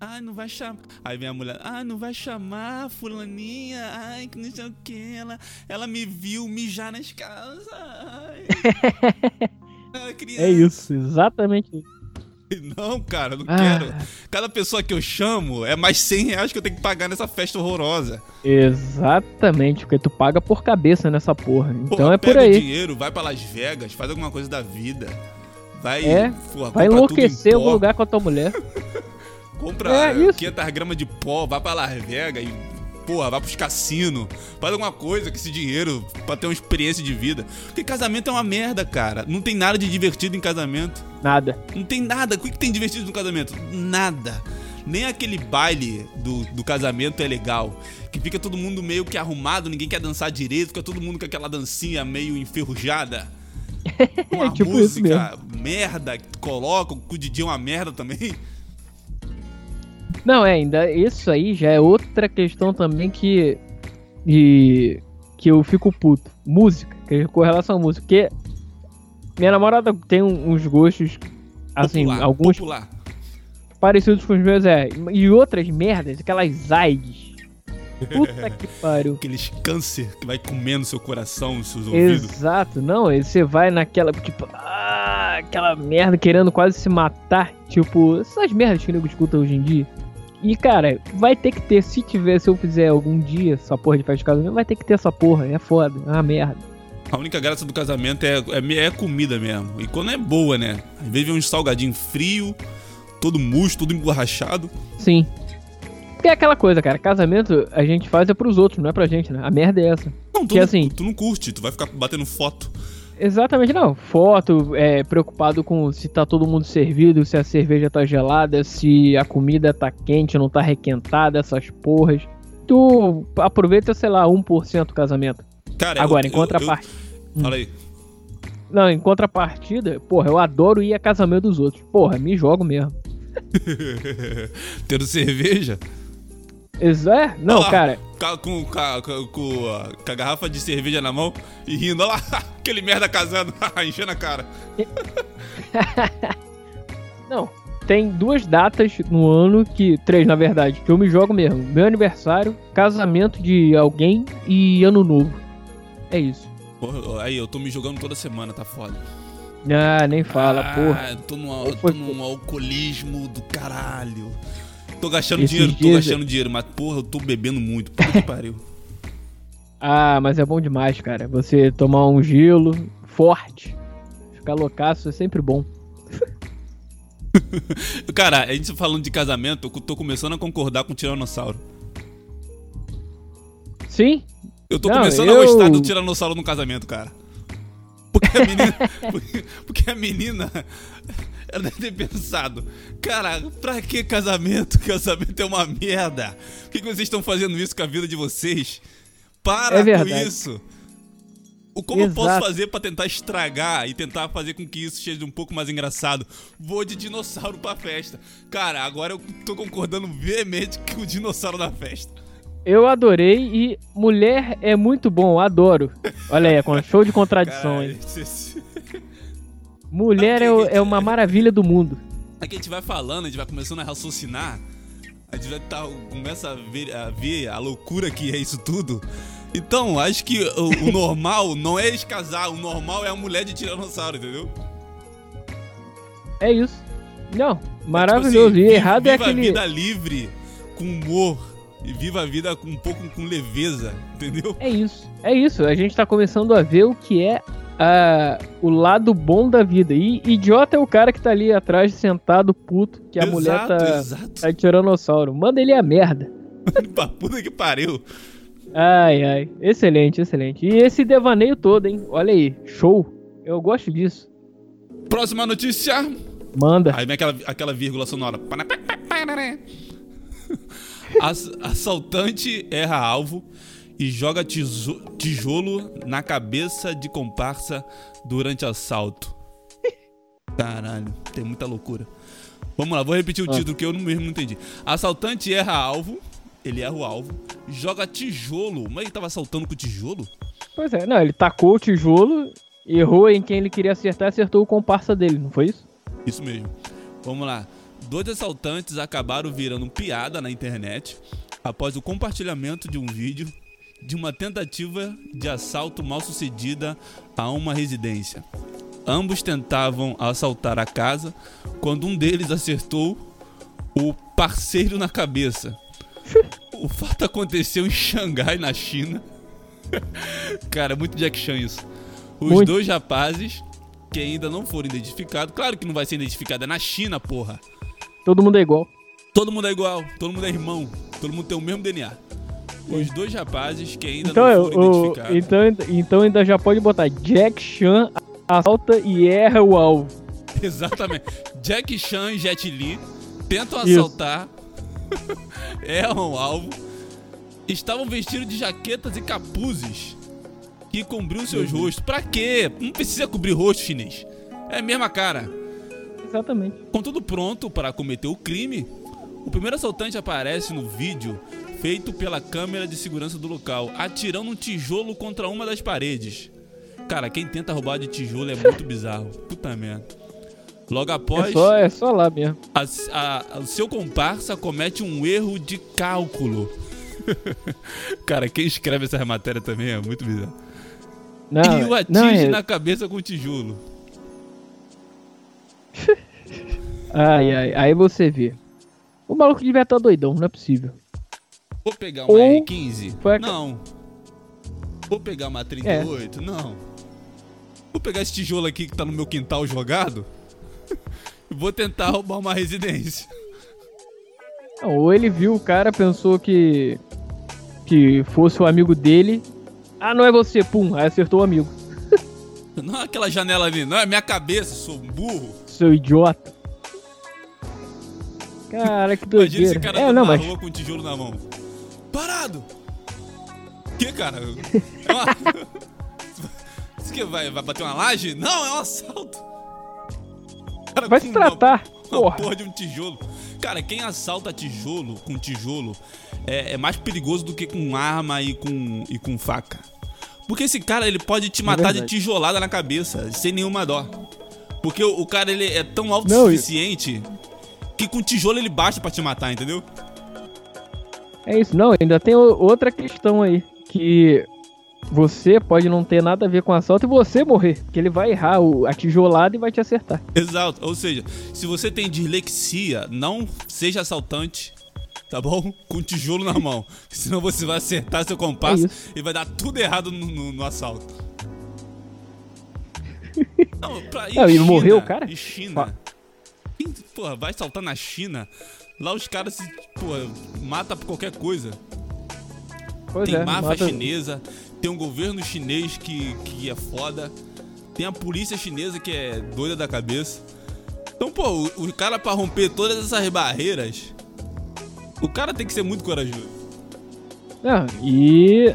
[0.00, 0.78] Ai, não vai chamar.
[1.04, 1.58] Aí vem a mulher.
[1.62, 3.84] Ai, não vai chamar fulaninha.
[3.94, 5.16] Ai, que não sei o que.
[5.16, 7.66] Ela, ela me viu mijar nas casas.
[7.72, 8.46] Ai.
[10.38, 11.98] é isso, exatamente isso.
[12.76, 13.56] Não, cara, não ah.
[13.56, 13.94] quero.
[14.30, 17.28] Cada pessoa que eu chamo é mais 100 reais que eu tenho que pagar nessa
[17.28, 18.22] festa horrorosa.
[18.42, 21.74] Exatamente, porque tu paga por cabeça nessa porra.
[21.74, 22.52] Então é por aí.
[22.52, 25.08] Pega dinheiro, vai para Las Vegas, faz alguma coisa da vida.
[25.82, 28.52] Vai, é, porra, vai enlouquecer o lugar com a tua mulher.
[29.58, 32.52] Compra é, 500 gramas de pó, vai pra Las Vegas e,
[33.06, 34.28] porra, vai pros cassinos.
[34.60, 37.44] Faz alguma coisa com esse dinheiro pra ter uma experiência de vida.
[37.66, 39.24] Porque casamento é uma merda, cara.
[39.26, 41.04] Não tem nada de divertido em casamento.
[41.22, 41.58] Nada.
[41.74, 42.36] Não tem nada.
[42.36, 43.54] O que, que tem divertido no casamento?
[43.72, 44.40] Nada.
[44.86, 47.78] Nem aquele baile do, do casamento é legal.
[48.12, 51.26] Que fica todo mundo meio que arrumado, ninguém quer dançar direito, fica todo mundo com
[51.26, 53.28] aquela dancinha meio enferrujada.
[54.30, 58.34] Uma é tipo música merda que coloca, o DJ é uma merda também.
[60.28, 63.56] Não, é, ainda isso aí já é outra questão também que.
[64.26, 65.00] E,
[65.38, 66.30] que eu fico puto.
[66.44, 68.02] Música, que é com relação à música.
[68.02, 68.28] Porque
[69.38, 71.18] minha namorada tem uns gostos,
[71.74, 72.58] assim, popular, alguns.
[72.58, 72.88] Popular.
[73.80, 74.90] Parecidos com os meus, é.
[75.10, 77.34] E outras merdas, aquelas AIDS.
[78.12, 79.14] Puta que pariu.
[79.14, 82.24] Aqueles câncer que vai comendo seu coração, seus ouvidos.
[82.24, 87.50] Exato, não, você vai naquela, tipo, ah, aquela merda querendo quase se matar.
[87.66, 89.86] Tipo, essas merdas que o nego escuta hoje em dia.
[90.42, 93.98] E, cara, vai ter que ter, se tiver, se eu fizer algum dia essa porra
[93.98, 96.56] de festa de casamento, vai ter que ter essa porra, é foda, é uma merda.
[97.10, 99.80] A única graça do casamento é, é, é comida mesmo.
[99.80, 100.82] E quando é boa, né?
[101.00, 102.54] Às vezes vem um salgadinho frio,
[103.20, 104.70] todo murcho, todo emborrachado.
[104.98, 105.26] Sim.
[106.14, 109.06] Porque é aquela coisa, cara, casamento a gente faz é pros outros, não é pra
[109.06, 109.40] gente, né?
[109.42, 110.12] A merda é essa.
[110.34, 112.70] Não, tu, que, não, assim, tu, tu não curte, tu vai ficar batendo foto.
[113.18, 113.94] Exatamente, não.
[113.94, 119.16] Foto, é, preocupado com se tá todo mundo servido, se a cerveja tá gelada, se
[119.16, 122.22] a comida tá quente, não tá requentada, essas porras.
[122.66, 125.44] Tu aproveita, sei lá, 1% do casamento.
[125.78, 126.92] Cara, Agora, eu, em contrapartida.
[127.34, 127.42] Eu...
[127.42, 127.68] Fala aí.
[128.70, 131.82] Não, em contrapartida, porra, eu adoro ir a casamento dos outros.
[131.90, 132.92] Porra, me jogo mesmo.
[134.86, 135.78] Tendo cerveja?
[136.80, 137.34] É?
[137.38, 137.98] Não, lá, cara.
[138.42, 141.32] Com, com, com, com, a garrafa de cerveja na mão
[141.66, 142.02] e rindo.
[142.02, 142.22] Olha lá,
[142.58, 143.52] aquele merda casando,
[143.84, 144.46] enchendo a cara.
[147.28, 147.48] Não,
[147.86, 149.98] tem duas datas no ano que.
[149.98, 155.02] Três, na verdade, que eu me jogo mesmo: meu aniversário, casamento de alguém e ano
[155.02, 155.32] novo.
[156.10, 156.48] É isso.
[156.80, 158.98] Porra, aí, eu tô me jogando toda semana, tá foda.
[159.70, 161.16] Ah, nem fala, ah, porra.
[161.26, 164.32] Tô num, tô num alcoolismo do caralho.
[165.00, 167.90] Tô gastando Esses dinheiro, tô gastando dinheiro, mas porra, eu tô bebendo muito.
[167.92, 168.54] Puta que pariu.
[169.80, 171.28] Ah, mas é bom demais, cara.
[171.28, 172.74] Você tomar um gelo
[173.06, 173.76] forte,
[174.34, 175.64] ficar loucaço é sempre bom.
[178.12, 181.60] cara, a gente falando de casamento, eu tô começando a concordar com o Tiranossauro.
[183.88, 184.24] Sim?
[184.68, 185.40] Eu tô Não, começando eu...
[185.40, 187.12] a gostar do Tiranossauro no casamento, cara.
[188.12, 188.76] Porque a menina.
[189.12, 190.50] porque, porque a menina
[191.50, 192.64] ela deve ter pensado,
[193.00, 194.78] cara, pra que casamento?
[194.88, 196.36] Casamento é uma merda.
[196.64, 198.80] Por que, vocês estão fazendo isso com a vida de vocês?
[199.42, 200.60] Para é com isso.
[201.74, 202.20] O como Exato.
[202.20, 205.54] eu posso fazer para tentar estragar e tentar fazer com que isso seja um pouco
[205.54, 206.26] mais engraçado?
[206.58, 208.18] Vou de dinossauro pra festa.
[208.50, 212.12] Cara, agora eu tô concordando veemente com o dinossauro na festa.
[212.66, 215.90] Eu adorei e mulher é muito bom, adoro.
[216.28, 218.47] Olha aí, é show de contradições.
[219.90, 221.98] Mulher é, é uma maravilha do mundo.
[222.40, 224.60] Aqui a gente vai falando, a gente vai começando a raciocinar,
[225.30, 229.00] a gente vai tá, começa a ver, a ver a loucura que é isso tudo.
[229.54, 233.54] Então, acho que o, o normal não é casar, o normal é a mulher de
[233.54, 234.48] tiranossauro, entendeu?
[236.40, 236.82] É isso.
[237.34, 238.56] Não, maravilhoso.
[238.56, 239.40] É, tipo assim, e errado é aquele.
[239.42, 240.30] Viva a vida livre,
[240.76, 241.38] com humor.
[241.84, 244.56] E viva a vida com um pouco com leveza, entendeu?
[244.58, 245.08] É isso.
[245.22, 245.64] É isso.
[245.64, 247.40] A gente tá começando a ver o que é
[248.60, 249.94] o lado bom da vida.
[249.94, 253.66] E idiota é o cara que tá ali atrás, sentado, puto, que a exato, mulher
[253.66, 254.40] tá, exato.
[254.40, 255.34] tá tiranossauro.
[255.34, 256.30] Manda ele a merda.
[256.94, 258.02] pra puta que pariu.
[258.74, 259.48] Ai, ai.
[259.60, 260.66] Excelente, excelente.
[260.66, 262.04] E esse devaneio todo, hein?
[262.08, 262.54] Olha aí.
[262.66, 263.14] Show.
[263.44, 264.28] Eu gosto disso.
[265.08, 265.94] Próxima notícia.
[266.60, 266.92] Manda.
[266.94, 268.38] Aí vem aquela, aquela vírgula sonora.
[271.62, 273.42] Assaltante erra alvo
[273.98, 277.84] e joga tijolo na cabeça de comparsa
[278.24, 279.34] durante assalto.
[280.56, 282.06] Caralho, tem muita loucura.
[282.76, 283.54] Vamos lá, vou repetir o ah.
[283.54, 284.56] título que eu mesmo não entendi.
[284.86, 286.20] Assaltante erra alvo,
[286.64, 287.32] ele erra o alvo,
[287.68, 288.88] joga tijolo.
[288.88, 290.26] Mas ele tava assaltando com tijolo?
[290.76, 292.52] Pois é, não, ele tacou o tijolo,
[292.86, 295.84] errou em quem ele queria acertar e acertou o comparsa dele, não foi isso?
[296.24, 296.68] Isso mesmo.
[297.24, 297.66] Vamos lá.
[298.08, 301.18] Dois assaltantes acabaram virando piada na internet
[301.64, 303.52] após o compartilhamento de um vídeo
[304.02, 306.96] de uma tentativa de assalto mal sucedida
[307.36, 308.42] a uma residência.
[309.06, 311.34] Ambos tentavam assaltar a casa
[311.80, 313.16] quando um deles acertou
[313.94, 315.76] o parceiro na cabeça.
[316.74, 319.22] O fato aconteceu em Xangai, na China.
[320.70, 321.80] Cara, muito Jack Chan isso.
[322.40, 322.66] Os muito.
[322.66, 323.62] dois rapazes
[324.12, 327.60] que ainda não foram identificados, claro que não vai ser identificado, é na China, porra.
[328.24, 328.86] Todo mundo é igual.
[329.34, 330.88] Todo mundo é igual, todo mundo é irmão,
[331.20, 332.12] todo mundo tem o mesmo DNA.
[332.90, 335.36] Os dois rapazes que ainda então, não foram o, identificados.
[335.36, 338.10] Então, então ainda já pode botar Jack Chan
[338.48, 340.08] assalta e erra o alvo.
[340.62, 341.24] Exatamente.
[341.62, 342.98] Jack Chan e Jet Li
[343.48, 344.48] tentam assaltar,
[345.82, 346.70] erram o alvo,
[347.66, 350.16] estavam vestidos de jaquetas e capuzes
[350.90, 351.82] que cobriam seus uhum.
[351.82, 352.02] rostos.
[352.04, 352.70] Pra quê?
[352.80, 354.26] Não precisa cobrir rosto chinês.
[354.70, 355.50] É a mesma cara.
[356.26, 356.76] Exatamente.
[356.92, 358.86] Com tudo pronto para cometer o crime,
[359.46, 361.40] o primeiro assaltante aparece no vídeo
[361.80, 366.50] feito pela câmera de segurança do local, atirando um tijolo contra uma das paredes.
[367.08, 369.30] Cara, quem tenta roubar de tijolo é muito bizarro.
[369.48, 370.06] Puta merda.
[370.90, 371.48] Logo após.
[371.48, 372.56] É só, é só lá mesmo.
[372.74, 376.70] A, a, o seu comparsa comete um erro de cálculo.
[378.26, 380.54] Cara, quem escreve essa matéria também é muito bizarro.
[381.50, 382.48] Não, e o atinge não, é...
[382.48, 383.78] na cabeça com tijolo.
[387.12, 388.54] ai, ai, aí você vê.
[389.26, 390.90] O maluco devia estar doidão, não é possível.
[391.88, 393.16] Vou pegar uma Ou R15?
[393.24, 393.38] A...
[393.38, 393.80] Não.
[395.08, 396.38] Vou pegar uma 38?
[396.38, 396.42] É.
[396.44, 396.76] Não.
[397.90, 400.26] Vou pegar esse tijolo aqui que tá no meu quintal jogado
[401.50, 403.26] e vou tentar roubar uma residência.
[404.82, 407.00] ou ele viu o cara, pensou que
[407.86, 409.42] que fosse o amigo dele.
[409.98, 411.66] Ah, não é você, pum, aí acertou o amigo.
[412.84, 415.52] Não é aquela janela ali, não é minha cabeça, sou um burro.
[415.66, 416.54] Seu idiota.
[418.70, 419.64] Cara, que doideira.
[419.64, 420.40] Imagina esse cara é, não, mas...
[420.40, 421.34] com um tijolo na mão.
[422.12, 422.64] Parado!
[423.98, 424.38] Que, cara?
[424.38, 425.24] É uma...
[427.02, 428.34] Isso que vai, vai bater uma laje?
[428.34, 429.38] Não, é um assalto.
[430.94, 431.84] Cara, vai se tratar.
[432.10, 433.18] Uma, uma porra de um tijolo.
[433.60, 435.96] Cara, quem assalta tijolo com tijolo
[436.46, 439.78] é, é, mais perigoso do que com arma e com, e com faca.
[440.46, 443.84] Porque esse cara, ele pode te é matar é de tijolada na cabeça, sem nenhuma
[443.84, 444.02] dó.
[444.82, 447.22] Porque o, o cara, ele é tão autossuficiente
[447.96, 449.82] que com tijolo ele basta para te matar, entendeu?
[451.48, 454.44] É isso, não, ainda tem outra questão aí, que
[455.10, 458.32] você pode não ter nada a ver com assalto e você morrer, porque ele vai
[458.32, 460.22] errar a tijolada e vai te acertar.
[460.34, 464.74] Exato, ou seja, se você tem dislexia, não seja assaltante,
[465.30, 465.72] tá bom?
[465.88, 469.78] Com tijolo na mão, senão você vai acertar seu compasso é e vai dar tudo
[469.78, 471.06] errado no, no, no assalto.
[473.80, 475.24] Não, pra, e, não, China, morreu o cara?
[475.30, 475.96] E China.
[477.14, 478.48] Porra, vai saltar na China?
[479.00, 480.26] Lá os caras se, porra,
[480.60, 481.70] mata por qualquer coisa.
[483.12, 483.86] Pois tem é, máfia mata...
[483.86, 484.42] chinesa,
[484.80, 487.30] tem um governo chinês que, que é foda,
[487.94, 490.40] tem a polícia chinesa que é doida da cabeça.
[491.14, 494.14] Então, pô, o, o cara pra romper todas essas barreiras,
[495.22, 496.48] o cara tem que ser muito corajoso.
[497.62, 498.74] Não, e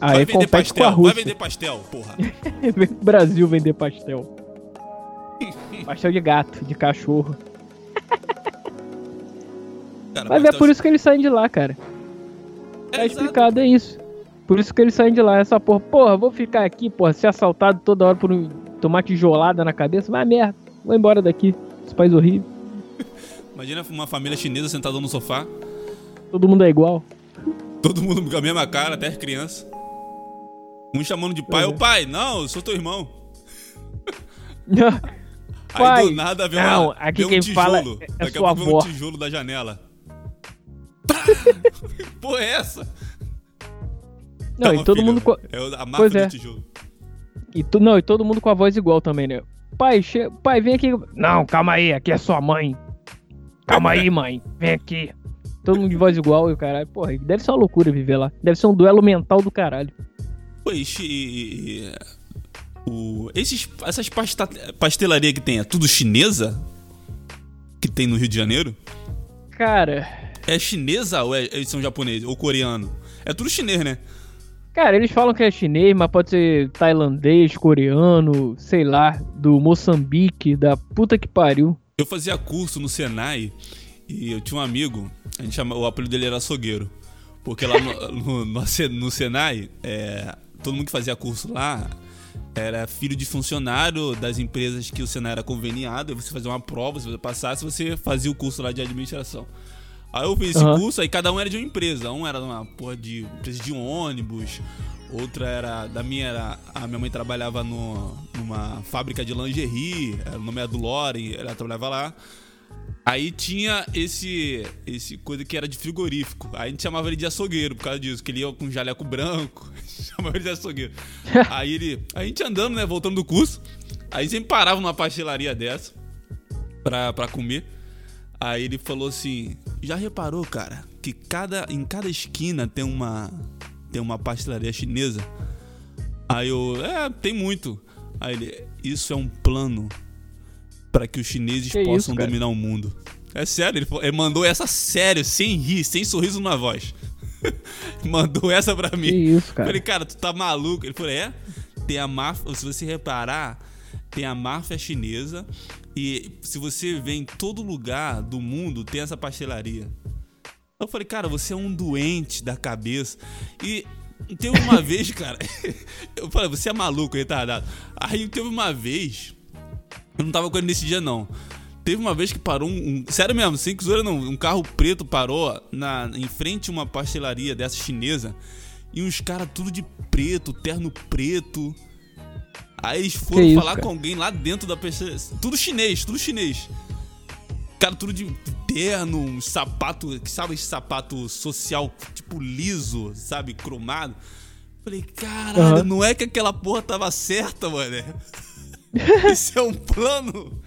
[0.00, 2.16] aí vai vender pastel, vai vender pastel, porra.
[2.60, 4.36] Vem pro Brasil vender pastel.
[5.84, 7.36] pastel de gato, de cachorro.
[10.14, 11.76] Cara, Mas é por isso que eles saem de lá, cara.
[12.92, 13.98] É, tá explicado, é isso.
[14.46, 15.38] Por isso que eles saem de lá.
[15.38, 18.48] Essa porra, porra, vou ficar aqui, porra, ser assaltado toda hora por um
[18.80, 20.10] tomar tijolada na cabeça.
[20.10, 21.54] Vai merda, vou embora daqui.
[21.86, 22.44] Esse país horrível.
[23.54, 25.46] Imagina uma família chinesa sentada no sofá.
[26.30, 27.02] Todo mundo é igual.
[27.82, 29.66] Todo mundo com a mesma cara, até as crianças.
[30.94, 31.72] Um chamando de pai, ô é.
[31.72, 33.08] pai, não, eu sou teu irmão.
[35.74, 37.64] Aí do nada vem, não, uma, aqui vem um quem tijolo.
[37.64, 39.80] Fala é Daqui a pouco vem um tijolo da janela.
[42.20, 42.88] Porra, é essa?
[44.58, 45.20] Não, Calma, e todo filho, mundo.
[45.20, 45.32] Com...
[45.32, 46.26] É a máfia pois é.
[46.26, 46.64] do tijolo.
[47.54, 49.42] E tu, não, e todo mundo com a voz igual também, né?
[49.76, 50.30] Pai, che...
[50.42, 50.90] pai, vem aqui.
[51.14, 52.76] Não, calma aí, aqui é sua mãe.
[53.66, 55.10] Calma aí, mãe, vem aqui.
[55.64, 56.86] Todo mundo de voz igual e o caralho.
[56.86, 58.32] Porra, deve ser uma loucura viver lá.
[58.42, 59.92] Deve ser um duelo mental do caralho.
[60.64, 61.92] Pois, e,
[62.86, 64.48] o, esses, essas pasta,
[64.78, 66.60] pastelaria que tem, é tudo chinesa?
[67.80, 68.76] Que tem no Rio de Janeiro?
[69.50, 70.31] Cara.
[70.46, 72.24] É chinesa ou é, eles são japoneses?
[72.24, 72.94] Ou coreano?
[73.24, 73.98] É tudo chinês, né?
[74.72, 80.56] Cara, eles falam que é chinês, mas pode ser tailandês, coreano, sei lá, do Moçambique,
[80.56, 81.78] da puta que pariu.
[81.98, 83.52] Eu fazia curso no Senai
[84.08, 86.90] e eu tinha um amigo, a gente chama, o apelido dele era açougueiro.
[87.44, 91.88] Porque lá no, no, no, no Senai, é, todo mundo que fazia curso lá
[92.54, 96.14] era filho de funcionário das empresas que o Senai era conveniado.
[96.14, 99.46] Você fazia uma prova, se você passasse, você fazia o curso lá de administração.
[100.12, 100.78] Aí eu fiz esse uhum.
[100.78, 102.12] curso, aí cada um era de uma empresa.
[102.12, 104.60] Um era uma porra de empresa de um ônibus,
[105.10, 105.86] outra era.
[105.86, 106.58] Da minha era.
[106.74, 111.54] A minha mãe trabalhava no, numa fábrica de lingerie, o nome era do Lore, ela
[111.54, 112.14] trabalhava lá.
[113.04, 116.48] Aí tinha esse esse coisa que era de frigorífico.
[116.52, 119.04] Aí a gente chamava ele de açougueiro por causa disso, que ele ia com jaleco
[119.04, 119.72] branco.
[119.86, 120.92] chamava ele de açougueiro.
[121.50, 122.02] aí ele.
[122.14, 123.60] A gente andando, né, voltando do curso.
[124.10, 125.92] Aí sempre parava numa pastelaria dessa
[126.84, 127.64] pra, pra comer.
[128.40, 133.30] Aí ele falou assim: Já reparou, cara, que cada, em cada esquina tem uma,
[133.90, 135.20] tem uma pastelaria chinesa?
[136.28, 137.80] Aí eu, é, tem muito.
[138.20, 139.88] Aí ele, isso é um plano
[140.92, 142.94] para que os chineses que possam isso, dominar o mundo.
[143.34, 146.94] É sério, ele, ele, mandou essa sério, sem rir, sem sorriso na voz.
[148.04, 149.08] mandou essa pra mim.
[149.08, 149.62] Que isso, cara.
[149.62, 150.86] Eu falei, cara, tu tá maluco?
[150.86, 151.34] Ele falou, é,
[151.88, 153.58] tem a máfia, se você reparar,
[154.10, 155.44] tem a máfia chinesa
[155.96, 159.90] e se você vê em todo lugar do mundo, tem essa pastelaria.
[160.80, 163.18] Eu falei, cara, você é um doente da cabeça.
[163.62, 163.86] E
[164.38, 165.38] teve uma vez, cara.
[166.16, 167.66] Eu falei, você é maluco, retardado.
[167.96, 169.34] Aí teve uma vez.
[170.18, 171.28] Eu não tava com ele nesse dia, não.
[171.84, 173.04] Teve uma vez que parou um.
[173.08, 174.18] um sério mesmo, sem que não.
[174.18, 178.34] Um carro preto parou na, em frente a uma pastelaria dessa chinesa.
[178.92, 181.74] E uns caras tudo de preto, terno preto.
[182.82, 183.82] Aí eles foram isso, falar cara?
[183.82, 185.16] com alguém lá dentro da PC.
[185.40, 186.68] Tudo chinês, tudo chinês.
[187.78, 188.26] Cara, tudo de
[188.66, 194.14] terno, um sapato, sabe esse sapato social, tipo liso, sabe, cromado.
[194.84, 195.84] Falei, caralho, uhum.
[195.84, 197.96] não é que aquela porra tava certa, mano.
[199.30, 200.60] Isso é um plano.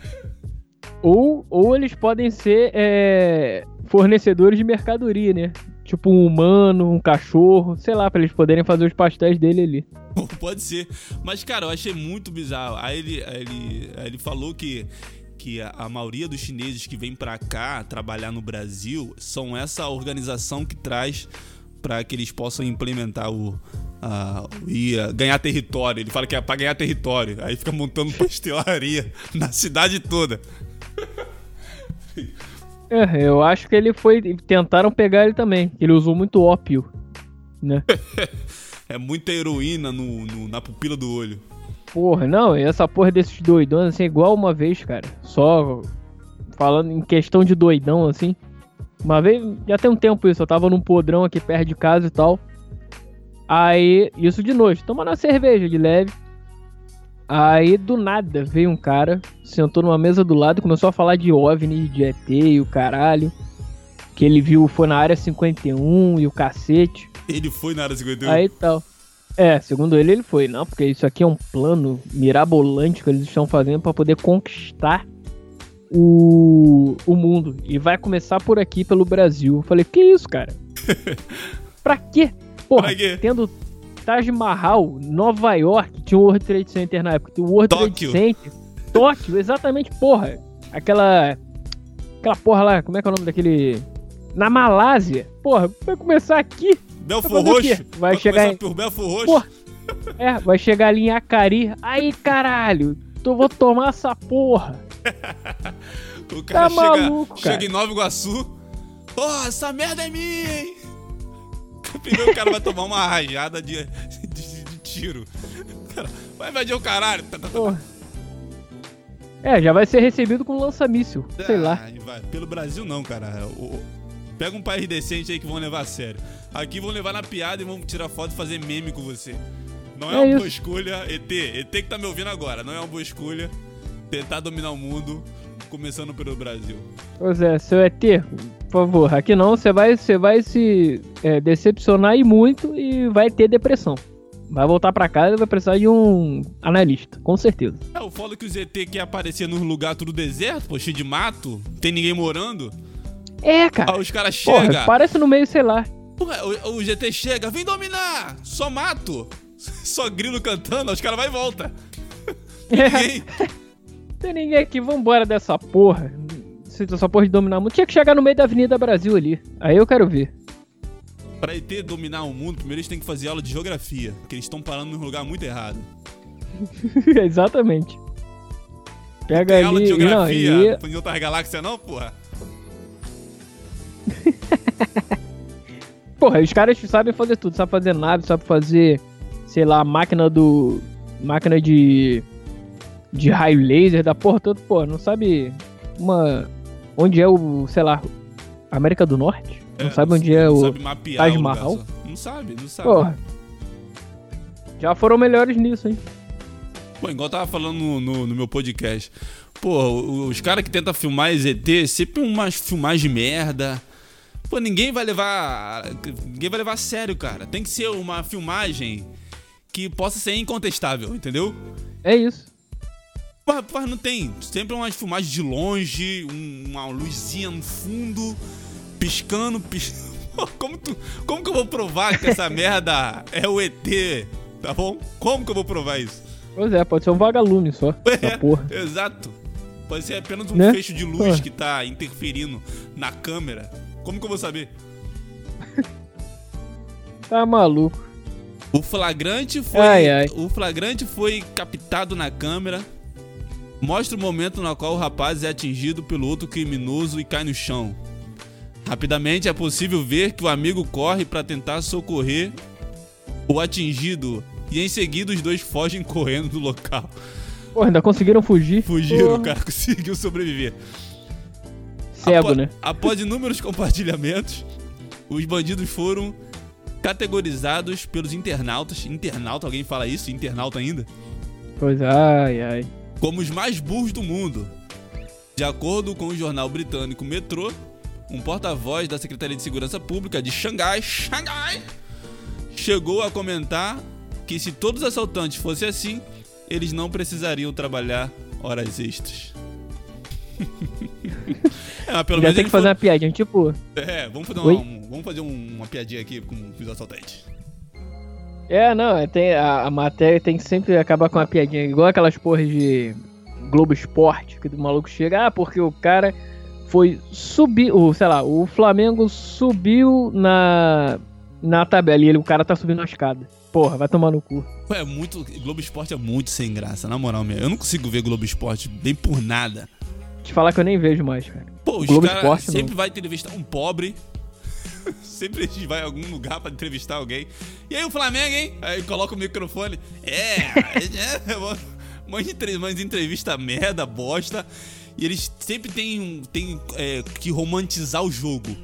[1.01, 5.53] Ou, ou eles podem ser é, fornecedores de mercadoria, né?
[5.85, 9.87] Tipo um humano, um cachorro, sei lá, para eles poderem fazer os pastéis dele ali.
[10.39, 10.87] Pode ser.
[11.23, 12.75] Mas, cara, eu achei muito bizarro.
[12.77, 14.87] Aí ele, ele, ele falou que,
[15.37, 19.87] que a, a maioria dos chineses que vem para cá trabalhar no Brasil são essa
[19.87, 21.29] organização que traz
[21.85, 23.49] para que eles possam implementar o.
[23.49, 26.01] Uh, e ganhar território.
[26.01, 27.37] Ele fala que é pra ganhar território.
[27.43, 30.41] Aí fica montando pastelaria na cidade toda.
[32.89, 34.21] É, eu acho que ele foi.
[34.21, 35.71] Tentaram pegar ele também.
[35.79, 36.85] Ele usou muito ópio,
[37.61, 37.83] né?
[38.87, 41.39] é muita heroína no, no, na pupila do olho.
[41.93, 45.07] Porra, não, essa porra desses doidões, assim, igual uma vez, cara.
[45.21, 45.81] Só
[46.57, 48.35] falando em questão de doidão, assim.
[49.03, 52.07] Uma vez, já tem um tempo isso, eu tava num podrão aqui perto de casa
[52.07, 52.39] e tal.
[53.47, 56.11] Aí, isso de noite, tomando uma cerveja de leve.
[57.27, 61.31] Aí do nada veio um cara, sentou numa mesa do lado, começou a falar de
[61.31, 63.31] OVNI, de ET e o caralho.
[64.15, 67.09] Que ele viu, foi na área 51 e o cacete.
[67.27, 68.29] Ele foi na área 51?
[68.29, 68.81] Aí tal.
[69.35, 70.47] É, segundo ele, ele foi.
[70.47, 75.05] Não, porque isso aqui é um plano mirabolante que eles estão fazendo para poder conquistar
[75.91, 77.57] o, o mundo.
[77.65, 79.57] E vai começar por aqui, pelo Brasil.
[79.57, 80.53] Eu falei, que isso, cara?
[81.83, 82.31] pra quê?
[82.69, 83.17] Porra, pra quê?
[83.19, 83.49] tendo
[84.05, 88.11] Taj Mahal, Nova York, tinha o World Trade Center na época, o World Tóquio.
[88.11, 88.53] Trade Center.
[88.93, 90.37] Tóquio, exatamente, porra.
[90.71, 91.37] Aquela.
[92.19, 93.81] Aquela porra lá, como é que é o nome daquele.
[94.35, 95.27] Na Malásia.
[95.41, 96.77] Porra, vai começar aqui.
[97.01, 97.85] Belfor Roxo.
[97.97, 98.57] Vai, vai chegar em...
[98.57, 99.25] por Belfor Roxo.
[99.25, 99.47] Porra.
[100.17, 101.73] É, vai chegar ali em Acari.
[101.81, 104.79] Aí, caralho, eu vou tomar essa porra.
[106.31, 107.53] o cara tá chega, maluco, cara.
[107.53, 108.45] chega em Nova Iguaçu.
[109.15, 110.75] Porra, essa merda é minha, hein?
[112.01, 115.25] Primeiro o cara vai tomar uma rajada de, de, de tiro.
[115.93, 117.23] Cara, vai invadir o caralho.
[117.23, 117.77] Tá, tá, tá.
[119.43, 121.25] É, já vai ser recebido com lança-míssil.
[121.37, 121.75] Ah, sei lá.
[122.03, 122.19] Vai.
[122.31, 123.45] Pelo Brasil não, cara.
[123.45, 123.79] O,
[124.37, 126.19] pega um país decente aí que vão levar a sério.
[126.53, 129.35] Aqui vão levar na piada e vão tirar foto e fazer meme com você.
[129.99, 130.37] Não é, é uma isso.
[130.37, 131.31] boa escolha, ET.
[131.31, 132.63] ET que tá me ouvindo agora.
[132.63, 133.49] Não é uma boa escolha
[134.09, 135.23] tentar dominar o mundo
[135.69, 136.77] começando pelo Brasil.
[137.17, 138.01] Pois é, seu ET,
[138.69, 143.29] por favor, aqui não, você vai, você vai se é, decepcionar e muito e vai
[143.29, 143.95] ter depressão.
[144.49, 147.77] Vai voltar pra casa e vai precisar de um analista, com certeza.
[147.93, 151.03] É, o foda que o ZT quer aparecer num lugar tudo deserto, pô, cheio de
[151.03, 152.71] mato, tem ninguém morando.
[153.41, 153.93] É, cara.
[153.93, 154.85] Aí os caras chegam.
[154.85, 155.83] Parece no meio, sei lá.
[156.15, 158.37] Porra, o, o, GT chega, vem dominar!
[158.43, 159.27] Só mato!
[159.57, 161.73] Só grilo cantando, os caras vai e volta.
[162.69, 162.89] É.
[162.89, 163.23] Ninguém.
[164.25, 166.11] Tem ninguém aqui, vambora dessa porra.
[166.67, 167.75] Essa porra de dominar muito.
[167.75, 169.39] Tinha que chegar no meio da Avenida Brasil ali.
[169.59, 170.33] Aí eu quero ver.
[171.39, 174.45] Pra ET dominar o mundo, primeiro eles têm que fazer aula de geografia, porque eles
[174.45, 175.77] estão parando num lugar muito errado.
[177.23, 177.99] Exatamente.
[179.27, 179.65] Pega Tem ali.
[179.65, 182.11] aula de geografia não, e- em outras galáxias não, porra?
[186.19, 187.55] Porra, os caras sabem fazer tudo.
[187.55, 188.99] Sabem fazer nave, sabem fazer,
[189.45, 190.81] sei lá, máquina do.
[191.21, 192.23] Máquina de.
[193.15, 194.59] De raio laser da porra toda.
[194.67, 195.53] Pô, não sabe
[195.99, 196.49] uma.
[196.97, 197.65] Onde é o.
[197.67, 198.01] Sei lá.
[198.71, 199.61] América do Norte?
[199.81, 200.61] Não sabe onde é não o.
[200.61, 200.79] sabe
[201.15, 201.79] Taj o lugar Mahal?
[202.05, 202.89] Não sabe, não sabe.
[202.89, 203.17] Porra.
[204.79, 205.97] Já foram melhores nisso, hein?
[206.99, 209.11] Pô, igual eu tava falando no, no- no meu podcast.
[209.61, 213.81] Pô, os caras que tentam filmar EZT, sempre umas filmagens de merda.
[214.49, 215.85] Pô, ninguém vai levar.
[216.25, 217.45] Ninguém vai levar a sério, cara.
[217.45, 219.05] Tem que ser uma filmagem
[219.71, 221.53] que possa ser incontestável, entendeu?
[222.03, 222.45] É isso.
[223.47, 224.33] Mas, mas não tem.
[224.41, 228.35] Sempre umas filmagens de longe, um- uma luzinha no fundo,
[228.99, 230.15] piscando, piscando.
[230.59, 234.27] Como, tu, como que eu vou provar que essa merda é o ET?
[234.61, 234.97] Tá bom?
[235.17, 236.21] Como que eu vou provar isso?
[236.55, 237.93] Pois é, pode ser um vagalume só.
[238.41, 238.65] Porra.
[238.69, 239.31] Exato.
[239.87, 240.73] Pode ser apenas um Né?
[240.73, 242.61] feixe de luz que tá interferindo
[242.97, 243.69] na câmera.
[244.03, 244.67] Como que eu vou saber?
[247.29, 248.03] Tá maluco.
[248.73, 249.79] O flagrante foi.
[249.79, 250.25] Ai, ai.
[250.35, 252.83] O flagrante foi captado na câmera.
[253.85, 257.53] Mostra o momento no qual o rapaz é atingido pelo outro criminoso e cai no
[257.53, 257.95] chão.
[258.89, 262.51] Rapidamente é possível ver que o amigo corre para tentar socorrer
[263.47, 264.43] o atingido.
[264.71, 267.07] E em seguida os dois fogem correndo do local.
[267.75, 268.81] Pô, ainda conseguiram fugir.
[268.81, 269.37] Fugiram, Porra.
[269.37, 270.73] o cara conseguiu sobreviver.
[272.11, 272.69] Cego, Apo- né?
[272.81, 274.65] Após inúmeros compartilhamentos,
[275.29, 276.33] os bandidos foram
[277.03, 279.05] categorizados pelos internautas.
[279.05, 280.31] Internauta, alguém fala isso?
[280.31, 281.05] Internauta ainda?
[281.77, 282.85] Pois ai, ai.
[283.19, 284.69] Como os mais burros do mundo.
[285.55, 287.73] De acordo com o jornal britânico Metro,
[288.29, 291.81] um porta-voz da Secretaria de Segurança Pública de Xangai, Xangai,
[292.75, 293.97] chegou a comentar
[294.45, 296.21] que se todos os assaltantes fossem assim,
[296.69, 298.29] eles não precisariam trabalhar
[298.61, 299.53] horas extras.
[302.07, 303.73] é, mas pelo Já menos tem que fazer uma piadinha, tipo.
[303.95, 307.45] é, vamos fazer, uma, um- vamos fazer um- uma piadinha aqui com os assaltantes.
[308.69, 312.07] É, não, é, tem, a, a matéria tem que sempre acabar com uma piadinha, igual
[312.07, 313.15] aquelas porras de
[313.69, 316.33] Globo Esporte, que o maluco chega, ah, porque o cara
[316.87, 321.19] foi subir, o, sei lá, o Flamengo subiu na,
[321.61, 323.47] na tabela e ele, o cara tá subindo a escada.
[323.71, 324.65] Porra, vai tomar no cu.
[324.89, 325.45] Ué, é muito.
[325.61, 327.63] Globo Esporte é muito sem graça, na moral mesmo.
[327.63, 329.89] Eu não consigo ver Globo Esporte bem por nada.
[330.43, 331.65] Te falar que eu nem vejo mais, cara.
[331.83, 334.15] Pô, os Globo Esporte, sempre vai entrevistar um pobre.
[335.23, 337.47] sempre a gente vai a algum lugar pra entrevistar alguém.
[337.89, 338.73] E aí o Flamengo, hein?
[338.81, 339.99] Aí coloca o microfone.
[340.23, 341.41] É, é,
[342.49, 344.65] entre- uma entrevista merda, bosta.
[345.17, 348.75] E eles sempre têm, têm é, que romantizar o jogo.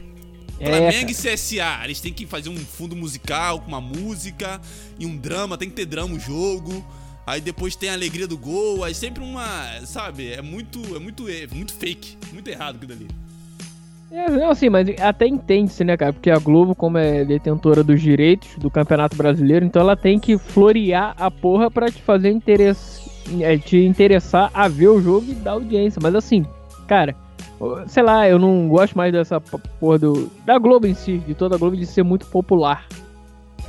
[0.59, 4.61] É, Flamengo e CSA, eles têm que fazer um fundo musical com uma música
[4.99, 6.85] e um drama, tem que ter drama o jogo.
[7.25, 11.29] Aí depois tem a alegria do gol, aí sempre uma, sabe, é muito, é muito,
[11.29, 13.07] é muito fake, muito errado aquilo ali.
[14.11, 16.11] É, não, sim, mas até entende-se, né, cara?
[16.11, 20.37] Porque a Globo, como é detentora dos direitos do Campeonato Brasileiro, então ela tem que
[20.37, 23.09] florear a porra pra te fazer interesse,
[23.41, 25.99] é, te interessar a ver o jogo e dar audiência.
[26.03, 26.45] Mas assim,
[26.87, 27.15] cara,
[27.87, 31.55] sei lá, eu não gosto mais dessa porra do, da Globo em si, de toda
[31.55, 32.85] a Globo, de ser muito popular.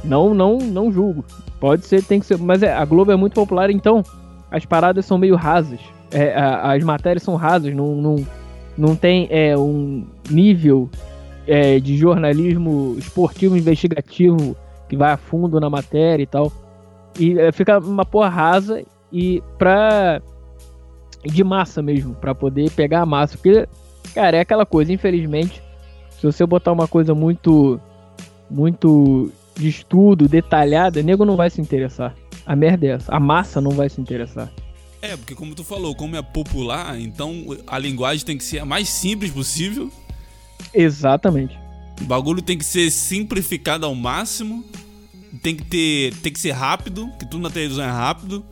[0.03, 1.25] Não, não, não julgo.
[1.61, 4.03] Pode ser, tem que ser, mas é, a Globo é muito popular, então
[4.51, 5.79] as paradas são meio rasas.
[6.11, 8.17] É, a- as matérias são rasas, não, não,
[8.77, 10.89] não tem é, um nível
[11.47, 14.57] é, de jornalismo esportivo investigativo
[14.89, 16.53] que vai a fundo na matéria e tal.
[17.19, 20.21] E é, fica uma porra rasa e pra.
[21.25, 23.37] de massa mesmo, pra poder pegar a massa.
[23.37, 23.67] Porque,
[24.15, 25.63] cara, é aquela coisa, infelizmente,
[26.11, 27.81] se você botar uma coisa muito.
[28.51, 32.15] muito de estudo, detalhada, nego não vai se interessar.
[32.47, 33.15] A merda é essa.
[33.15, 34.51] A massa não vai se interessar.
[35.03, 38.65] É, porque como tu falou, como é popular, então a linguagem tem que ser a
[38.65, 39.91] mais simples possível,
[40.73, 41.59] Exatamente.
[42.01, 44.65] o bagulho tem que ser simplificado ao máximo,
[45.43, 48.45] tem que ter, tem que ser rápido, que tudo na televisão é rápido.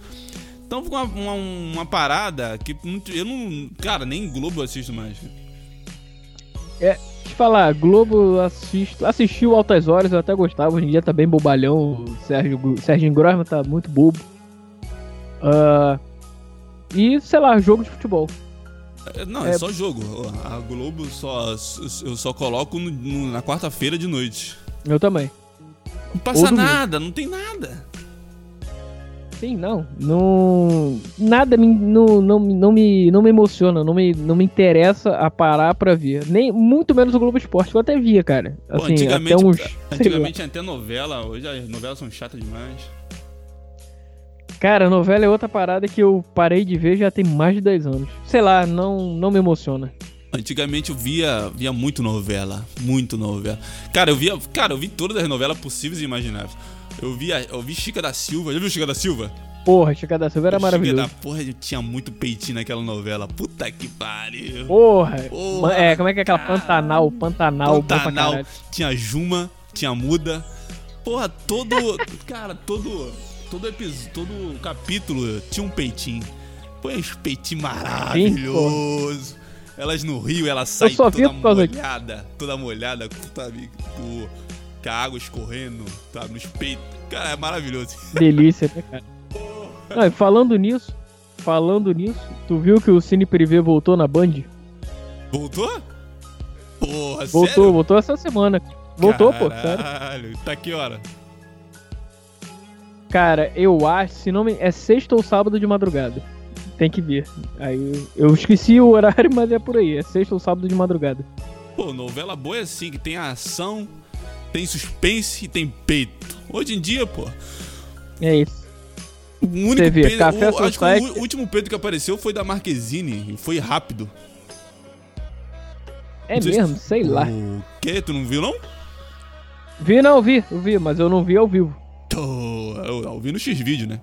[0.66, 2.76] Então fica uma, uma, uma parada que
[3.14, 5.16] eu não, cara, nem Globo eu assisto mais.
[7.24, 11.28] Te falar, Globo assisto, assistiu Altas Horas, eu até gostava, hoje em dia tá bem
[11.28, 14.18] bobalhão, o Sérgio, Gro- Serginho Grosman tá muito bobo.
[15.42, 15.98] Ah,
[16.94, 18.26] e, sei lá, jogo de futebol.
[19.14, 19.58] É, Não, é, É.
[19.58, 20.02] só jogo.
[20.44, 21.52] A Globo só
[22.04, 24.56] eu só coloco no- no- na quarta-feira de noite.
[24.84, 25.30] Eu também.
[26.14, 27.88] Não passa nada, não tem nada.
[29.38, 29.86] sim, não.
[29.98, 35.12] não nada me, não, não, não, me, não me emociona, não me, não me interessa
[35.16, 36.26] a parar pra ver.
[36.26, 38.58] Nem, muito menos o Globo Esporte, que eu até via, cara.
[38.68, 39.56] Assim, Pô, antigamente, até uns,
[39.90, 42.82] antigamente tinha até novela, hoje as novelas são chatas demais.
[44.60, 47.86] Cara, novela é outra parada que eu parei de ver já tem mais de 10
[47.86, 48.08] anos.
[48.26, 49.90] Sei lá, não, não me emociona.
[50.34, 53.58] Antigamente eu via, via muito novela, muito novela.
[53.90, 56.54] Cara, eu via, cara, eu vi todas as novelas possíveis e imagináveis.
[57.00, 58.52] Eu vi, eu vi Chica da Silva.
[58.52, 59.32] Já viu Chica da Silva?
[59.64, 61.02] Porra, Chica da Silva era Chica maravilhoso.
[61.04, 63.26] Chica da porra, tinha muito peitinho naquela novela.
[63.26, 64.66] Puta que pariu.
[64.66, 65.22] Porra.
[65.22, 67.10] porra é, como é que é aquela Pantanal?
[67.10, 67.82] Pantanal.
[67.82, 68.44] Pantanal.
[68.70, 70.44] Tinha Juma, tinha Muda.
[71.02, 71.96] Porra, todo.
[72.26, 73.10] cara, todo.
[73.50, 76.22] Todo episódio, todo capítulo tinha um peitinho.
[76.80, 79.34] Pô, esse peitinho maravilhoso.
[79.34, 79.40] Sim,
[79.76, 82.26] Elas no rio, ela sai toda molhada.
[82.38, 83.72] Toda molhada, puta amigo
[84.82, 86.84] com a água escorrendo, tá, nos peitos.
[87.10, 87.96] Cara, é maravilhoso.
[88.14, 89.04] Delícia, né, cara?
[89.94, 90.94] Não, e falando nisso,
[91.38, 94.44] falando nisso, tu viu que o Cine Privé voltou na Band?
[95.32, 95.80] Voltou?
[96.78, 97.72] Porra, Voltou, sério?
[97.72, 98.62] voltou essa semana.
[98.96, 99.84] Voltou, Caralho, pô, sério.
[99.84, 101.00] Caralho, tá que hora?
[103.10, 104.56] Cara, eu acho, se não me...
[104.60, 106.22] É sexta ou sábado de madrugada.
[106.78, 107.26] Tem que ver.
[107.58, 109.98] Aí eu esqueci o horário, mas é por aí.
[109.98, 111.24] É sexta ou sábado de madrugada.
[111.76, 113.86] Pô, novela boa é assim, que tem ação,
[114.52, 116.38] tem suspense e tem peito.
[116.52, 117.28] Hoje em dia, pô.
[118.20, 118.60] É isso.
[119.42, 122.32] O único Você vê, peito, Café o, acho que o último peito que apareceu foi
[122.32, 124.08] da Marquezine e foi rápido.
[126.28, 126.76] É não mesmo?
[126.76, 126.88] Se...
[126.88, 127.26] Sei lá.
[127.26, 128.00] O quê?
[128.00, 128.54] Tu não viu, não?
[129.80, 131.74] Vi, não, vi, eu vi, mas eu não vi ao vivo.
[132.10, 134.00] Tô, vi no X-Vídeo, né?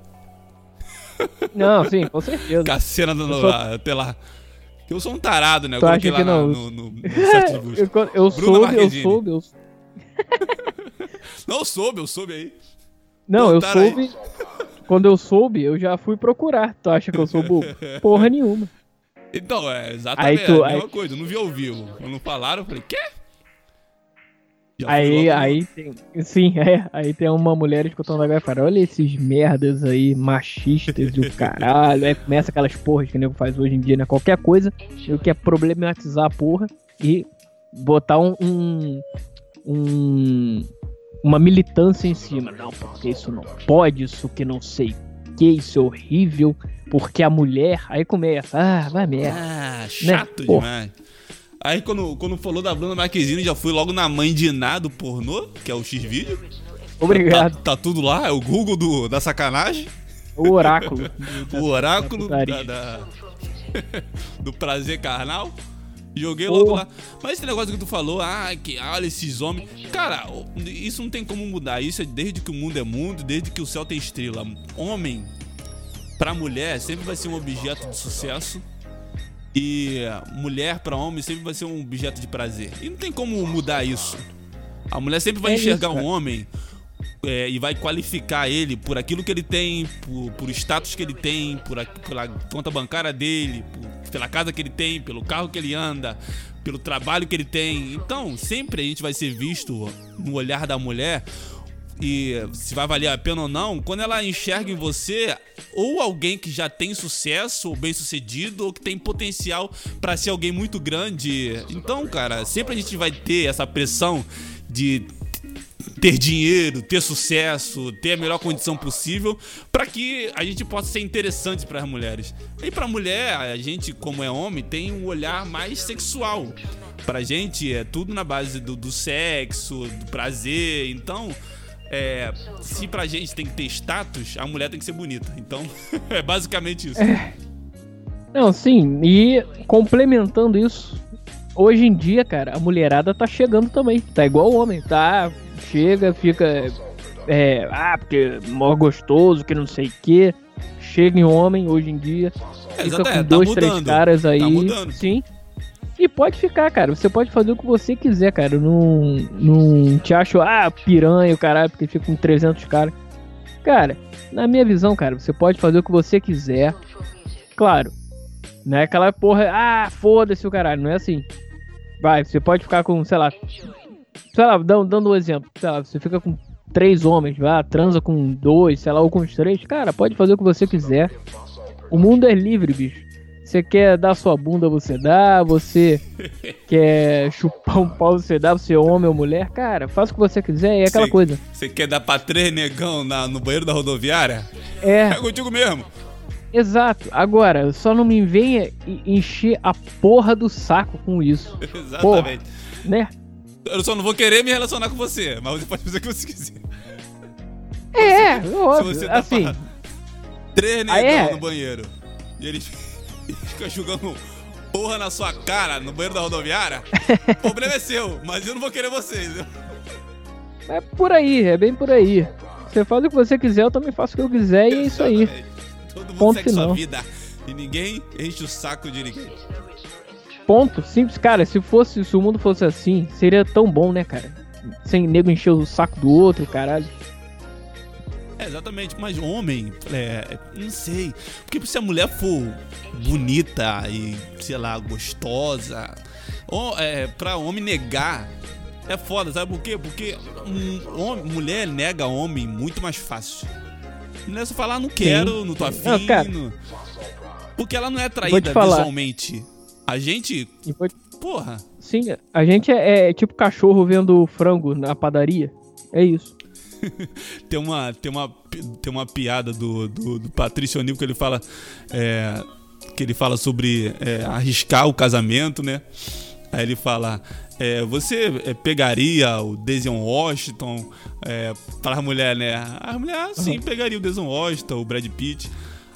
[1.54, 2.64] Não, sim, com certeza.
[2.64, 3.50] Com a cena do, sou...
[3.50, 4.16] até lá.
[4.90, 5.78] Eu sou um tarado, né?
[5.82, 6.48] Eu acha que não?
[6.48, 9.58] No, no, no eu, eu soube, eu soube, eu soube.
[11.46, 12.54] Não, eu soube, eu soube aí.
[13.28, 14.02] Não, eu soube.
[14.02, 14.12] Aí.
[14.88, 16.74] Quando eu soube, eu já fui procurar.
[16.82, 17.66] Tu acha que eu sou bobo?
[18.02, 18.70] Porra nenhuma.
[19.34, 20.90] Então, é exatamente aí tu, a mesma aí...
[20.90, 21.14] coisa.
[21.14, 21.86] Eu não vi ao vivo.
[21.98, 22.98] Quando falaram, eu falei, quê?
[24.80, 25.92] Já aí, aí tem.
[26.22, 26.88] Sim, é.
[26.94, 32.06] Aí tem uma mulher escutando agora e fala: Olha esses merdas aí, machistas do caralho.
[32.06, 34.06] Aí começa aquelas porras que o nego faz hoje em dia, né?
[34.06, 34.72] Qualquer coisa,
[35.08, 36.68] eu quer problematizar a porra
[37.04, 37.26] e
[37.74, 39.02] botar um, um,
[39.66, 40.62] um,
[41.24, 42.52] uma militância em cima.
[42.52, 44.94] Não, porque isso não pode, isso que não sei
[45.38, 46.56] que, isso é horrível,
[46.90, 47.84] porque a mulher.
[47.90, 49.40] Aí começa, ah, vai merda.
[49.40, 49.90] Ah, né?
[49.90, 50.48] chato né?
[50.48, 50.92] demais.
[51.64, 54.90] Aí quando, quando falou da Bruna Marquezine, já fui logo na mãe de nada do
[54.90, 56.40] pornô, que é o X-Vídeo.
[57.00, 57.56] Obrigado.
[57.58, 59.88] Tá, tá, tudo lá, é o Google do, da sacanagem.
[60.36, 61.10] O oráculo.
[61.54, 63.00] o oráculo da, da,
[64.40, 65.52] do prazer carnal.
[66.16, 66.88] Joguei logo lá.
[67.22, 69.70] Mas esse negócio que tu falou, ah, que olha esses homens.
[69.92, 70.28] Cara,
[70.66, 71.82] isso não tem como mudar.
[71.82, 74.46] Isso é desde que o mundo é mundo, desde que o céu tem estrela.
[74.76, 75.26] Homem,
[76.18, 78.62] pra mulher, sempre vai ser um objeto de sucesso.
[79.60, 80.02] E
[80.34, 82.72] mulher para homem sempre vai ser um objeto de prazer.
[82.80, 84.16] E não tem como mudar isso.
[84.92, 86.46] A mulher sempre vai é enxergar isso, um homem
[87.26, 91.16] é, e vai qualificar ele por aquilo que ele tem, por, por status que ele
[91.16, 95.50] tem, por a, pela conta bancária dele, por, pela casa que ele tem, pelo carro
[95.50, 96.16] que ele anda,
[96.64, 97.94] pelo trabalho que ele tem.
[97.94, 101.24] Então, sempre a gente vai ser visto no olhar da mulher
[102.02, 105.36] e se vai valer a pena ou não, quando ela enxerga em você
[105.74, 110.30] ou alguém que já tem sucesso, ou bem sucedido, ou que tem potencial para ser
[110.30, 111.64] alguém muito grande.
[111.70, 114.24] Então, cara, sempre a gente vai ter essa pressão
[114.70, 115.08] de
[116.00, 119.38] ter dinheiro, ter sucesso, ter a melhor condição possível
[119.72, 122.34] para que a gente possa ser interessante para as mulheres.
[122.62, 126.54] E para mulher, a gente, como é homem, tem um olhar mais sexual.
[127.06, 130.90] Pra gente é tudo na base do, do sexo, do prazer.
[130.90, 131.34] Então,
[131.90, 132.32] é,
[132.62, 135.34] se pra gente tem que ter status, a mulher tem que ser bonita.
[135.38, 135.64] Então,
[136.10, 137.02] é basicamente isso.
[137.02, 137.34] É.
[138.34, 141.02] Não, sim, e complementando isso,
[141.56, 144.00] hoje em dia, cara, a mulherada tá chegando também.
[144.00, 145.32] Tá igual o homem, tá?
[145.72, 146.72] Chega, fica.
[147.28, 150.34] É, ah, porque é mó gostoso, que não sei o quê.
[150.80, 152.32] Chega em homem hoje em dia.
[152.78, 154.40] É, fica com é, tá dois, mudando, três caras aí.
[154.40, 154.92] Tá mudando.
[154.92, 155.24] Sim.
[156.00, 156.94] E pode ficar, cara.
[156.94, 158.60] Você pode fazer o que você quiser, cara.
[158.60, 162.94] Não, não te acho, ah, piranha, o caralho, porque fica com 300 caras.
[163.64, 163.98] Cara,
[164.32, 166.74] na minha visão, cara, você pode fazer o que você quiser.
[167.56, 167.92] Claro,
[168.66, 171.24] não é aquela porra, ah, foda-se o caralho, não é assim.
[172.02, 173.32] Vai, você pode ficar com, sei lá,
[174.34, 176.38] sei lá, dando, um exemplo, sei lá, você fica com
[176.72, 180.34] três homens, vai, transa com dois, sei lá, ou com os três, cara, pode fazer
[180.34, 181.10] o que você quiser.
[181.90, 183.02] O mundo é livre, bicho.
[183.48, 185.42] Você quer dar sua bunda, você dá.
[185.42, 186.02] Você
[186.68, 188.52] quer chupar um pau, você dá.
[188.52, 189.50] Você é homem ou mulher.
[189.52, 191.40] Cara, faz o que você quiser e é aquela Cê- coisa.
[191.54, 194.46] Você quer dar pra três negão na- no banheiro da rodoviária?
[194.82, 195.86] É, É contigo mesmo.
[196.52, 197.08] exato.
[197.10, 198.70] Agora, só não me venha
[199.06, 202.44] encher a porra do saco com isso, Exatamente.
[202.84, 203.08] né?
[203.66, 206.08] Eu só não vou querer me relacionar com você, mas você pode fazer o que
[206.08, 206.62] você quiser.
[207.94, 208.94] É, Se óbvio.
[208.94, 209.48] você dá Assim,
[210.54, 211.32] três negão Ah, é?
[211.32, 211.84] no banheiro
[212.40, 212.62] e ele
[213.46, 214.16] fica jogando
[214.72, 216.84] porra na sua cara no banheiro da rodoviária,
[217.30, 219.32] o problema é seu, mas eu não vou querer vocês.
[220.68, 222.28] é por aí, é bem por aí.
[222.70, 224.82] Você faz o que você quiser, eu também faço o que eu quiser e é
[224.82, 225.28] isso aí.
[225.94, 226.76] Todo mundo Ponto segue sua final.
[226.76, 227.06] vida
[227.48, 229.32] e ninguém enche o saco de ninguém.
[230.46, 230.82] Ponto.
[230.82, 231.46] Simples, cara.
[231.46, 234.32] Se fosse, se o mundo fosse assim, seria tão bom, né, cara?
[234.86, 236.86] Sem nego encher o saco do outro, caralho.
[238.40, 241.14] É, exatamente, mas homem, é, não sei.
[241.46, 242.44] Porque se a mulher for
[243.06, 245.94] bonita e, sei lá, gostosa,
[246.48, 248.30] ou, é, pra homem negar,
[248.88, 249.78] é foda, sabe por quê?
[249.78, 250.16] Porque
[250.46, 253.48] um, homem- mulher nega homem muito mais fácil.
[254.28, 255.90] Mulher só falar, não quero, não tô afim.
[255.90, 256.30] Não, cara.
[256.30, 256.54] não-
[257.56, 259.44] Porque ela não é te traída visualmente.
[259.86, 262.02] A gente, E foi- porra, Sim,
[262.34, 265.52] a gente é, é tipo cachorro vendo frango na padaria.
[265.94, 266.37] É isso.
[267.50, 268.30] Tem uma, tem uma,
[268.82, 271.42] tem uma piada do, do, do Patrício O'Neill que ele fala
[271.92, 272.44] é,
[272.96, 275.82] que ele fala sobre é, arriscar o casamento, né?
[276.52, 277.22] Aí ele fala,
[277.60, 280.92] é, você é, pegaria o Denzel Washington
[281.26, 282.56] é, para a mulher, né?
[282.80, 285.50] A mulher, sim, pegaria o Denzel Washington, o Brad Pitt.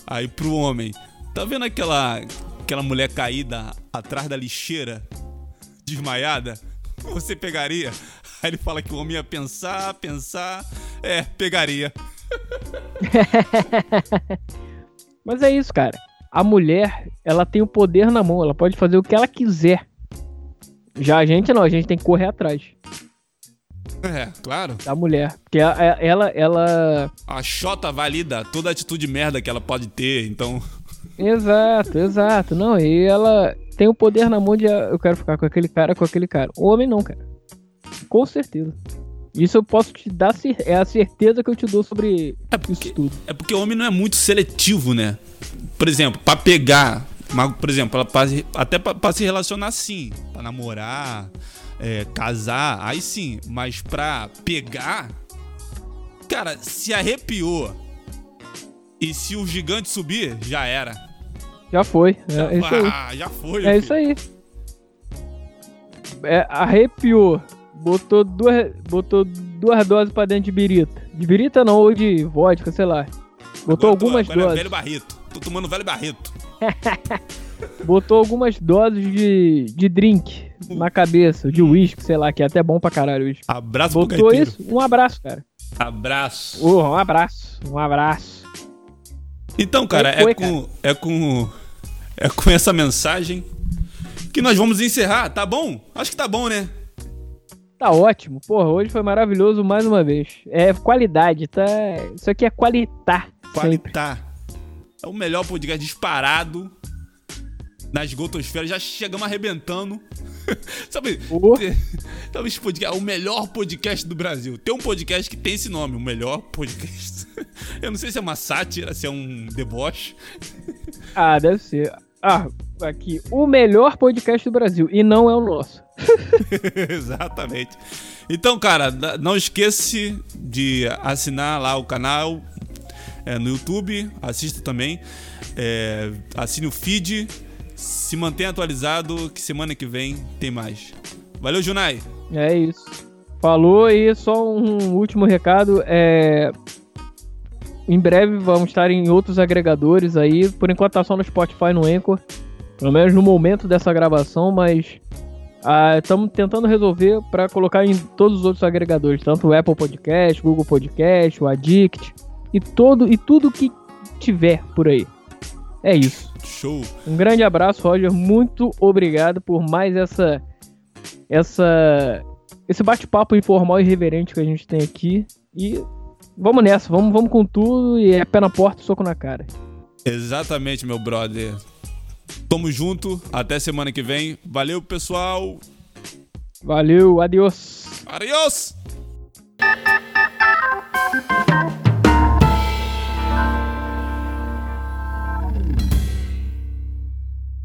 [0.06, 0.92] Aí pro homem,
[1.34, 2.22] tá vendo aquela,
[2.60, 5.02] aquela mulher caída atrás da lixeira,
[5.86, 6.60] desmaiada?
[7.04, 7.92] Você pegaria?
[8.42, 10.64] Aí ele fala que o homem ia pensar, pensar.
[11.04, 11.92] É, pegaria.
[15.26, 15.98] Mas é isso, cara.
[16.32, 19.86] A mulher, ela tem o poder na mão, ela pode fazer o que ela quiser.
[21.00, 22.62] Já a gente não, a gente tem que correr atrás
[24.04, 24.76] É, claro.
[24.84, 25.36] da mulher.
[25.44, 27.12] Porque a- a- ela, ela.
[27.28, 30.62] A Xota valida toda a atitude merda que ela pode ter, então.
[31.18, 32.56] Exato, exato.
[32.56, 35.94] Não, e ela tem o poder na mão de eu quero ficar com aquele cara,
[35.94, 36.50] com aquele cara.
[36.58, 37.20] O homem não, cara.
[38.10, 38.74] Com certeza.
[39.34, 40.36] Isso eu posso te dar,
[40.66, 43.12] é a certeza que eu te dou sobre É porque- isso tudo.
[43.26, 45.18] É porque o homem não é muito seletivo, né?
[45.78, 47.06] Por exemplo, pra pegar.
[47.34, 48.26] mas, Por exemplo, pra-
[48.56, 50.10] até pra, pra se relacionar sim.
[50.34, 51.30] Pra namorar,
[51.80, 53.39] é, casar, aí sim.
[53.48, 55.10] Mas pra pegar.
[56.28, 57.74] Cara, se arrepiou.
[59.00, 60.94] E se o gigante subir, já era.
[61.72, 62.18] Já foi.
[62.28, 62.86] É, é isso aí.
[62.92, 63.66] Ah, já foi.
[63.66, 63.80] É filho.
[63.84, 64.16] isso aí.
[66.24, 67.42] É, arrepiou.
[67.82, 71.02] Botou duas, botou duas doses pra dentro de birita.
[71.14, 73.06] De birita não, ou de vodka, sei lá.
[73.66, 74.58] Botou Agora eu tô- algumas agora é doses.
[74.58, 75.16] velho barreto.
[75.34, 76.32] Tô tomando velho barreto.
[77.86, 82.62] Botou algumas doses de, de drink na cabeça, de uísque, sei lá, que é até
[82.64, 83.44] bom pra caralho uísque.
[83.48, 84.50] Abraço pro Botou gaiteiro.
[84.50, 85.46] isso, um abraço, cara.
[85.78, 86.60] Abraço.
[86.66, 88.44] Oh, um abraço, um abraço.
[89.58, 91.50] Então, cara, Aí foi, é com é com
[92.18, 93.44] é com essa mensagem
[94.34, 95.80] que nós vamos encerrar, tá bom?
[95.94, 96.68] Acho que tá bom, né?
[97.82, 98.40] Tá ótimo.
[98.48, 100.28] Porra, hoje foi maravilhoso mais uma vez.
[100.52, 101.66] É qualidade, tá?
[102.16, 103.34] Isso aqui é qualitar.
[103.44, 103.60] Sempre.
[103.60, 104.36] Qualitar.
[105.04, 106.72] É o melhor podcast disparado
[107.92, 108.68] na esgotosfera.
[108.68, 110.00] Já chegamos arrebentando.
[110.92, 111.20] Sabe?
[111.32, 111.56] Oh.
[112.32, 112.96] Sabe esse podcast?
[112.96, 114.60] É o melhor podcast do Brasil.
[114.60, 117.26] Tem um podcast que tem esse nome, o melhor podcast.
[117.82, 120.16] Eu não sei se é uma sátira, se é um deboche.
[121.16, 121.92] Ah, deve ser.
[122.22, 122.46] Ah,
[122.84, 124.88] aqui, o melhor podcast do Brasil.
[124.92, 125.82] E não é o nosso.
[126.89, 127.78] Exatamente.
[128.30, 129.97] Então, cara, não esqueça
[130.36, 132.41] de assinar lá o canal
[133.26, 134.99] é, no YouTube, assista também,
[135.56, 137.28] é, assine o feed,
[137.76, 140.93] se mantenha atualizado que semana que vem tem mais.
[141.39, 141.99] Valeu, Junai.
[142.32, 143.12] É isso.
[143.41, 145.84] Falou e só um último recado.
[145.88, 146.52] É...
[147.88, 150.47] Em breve vamos estar em outros agregadores aí.
[150.49, 152.20] Por enquanto tá só no Spotify no Anchor.
[152.78, 155.02] Pelo menos no momento dessa gravação, mas
[155.97, 160.66] estamos tentando resolver para colocar em todos os outros agregadores, tanto o Apple Podcast, Google
[160.66, 162.14] Podcast, o Addict
[162.53, 163.72] e todo e tudo que
[164.20, 165.05] tiver por aí.
[165.84, 166.32] É isso.
[166.43, 166.82] Show.
[167.07, 168.12] Um grande abraço, Roger.
[168.12, 170.41] Muito obrigado por mais essa
[171.30, 172.24] essa
[172.68, 175.26] esse bate-papo informal e reverente que a gente tem aqui.
[175.55, 175.84] E
[176.38, 179.45] vamos nessa, vamos, vamos com tudo e é pé na porta soco na cara.
[180.05, 181.53] Exatamente, meu brother.
[182.48, 184.38] Tamo junto, até semana que vem.
[184.46, 185.60] Valeu, pessoal.
[186.64, 188.04] Valeu, adiós.
[188.06, 188.76] Adiós.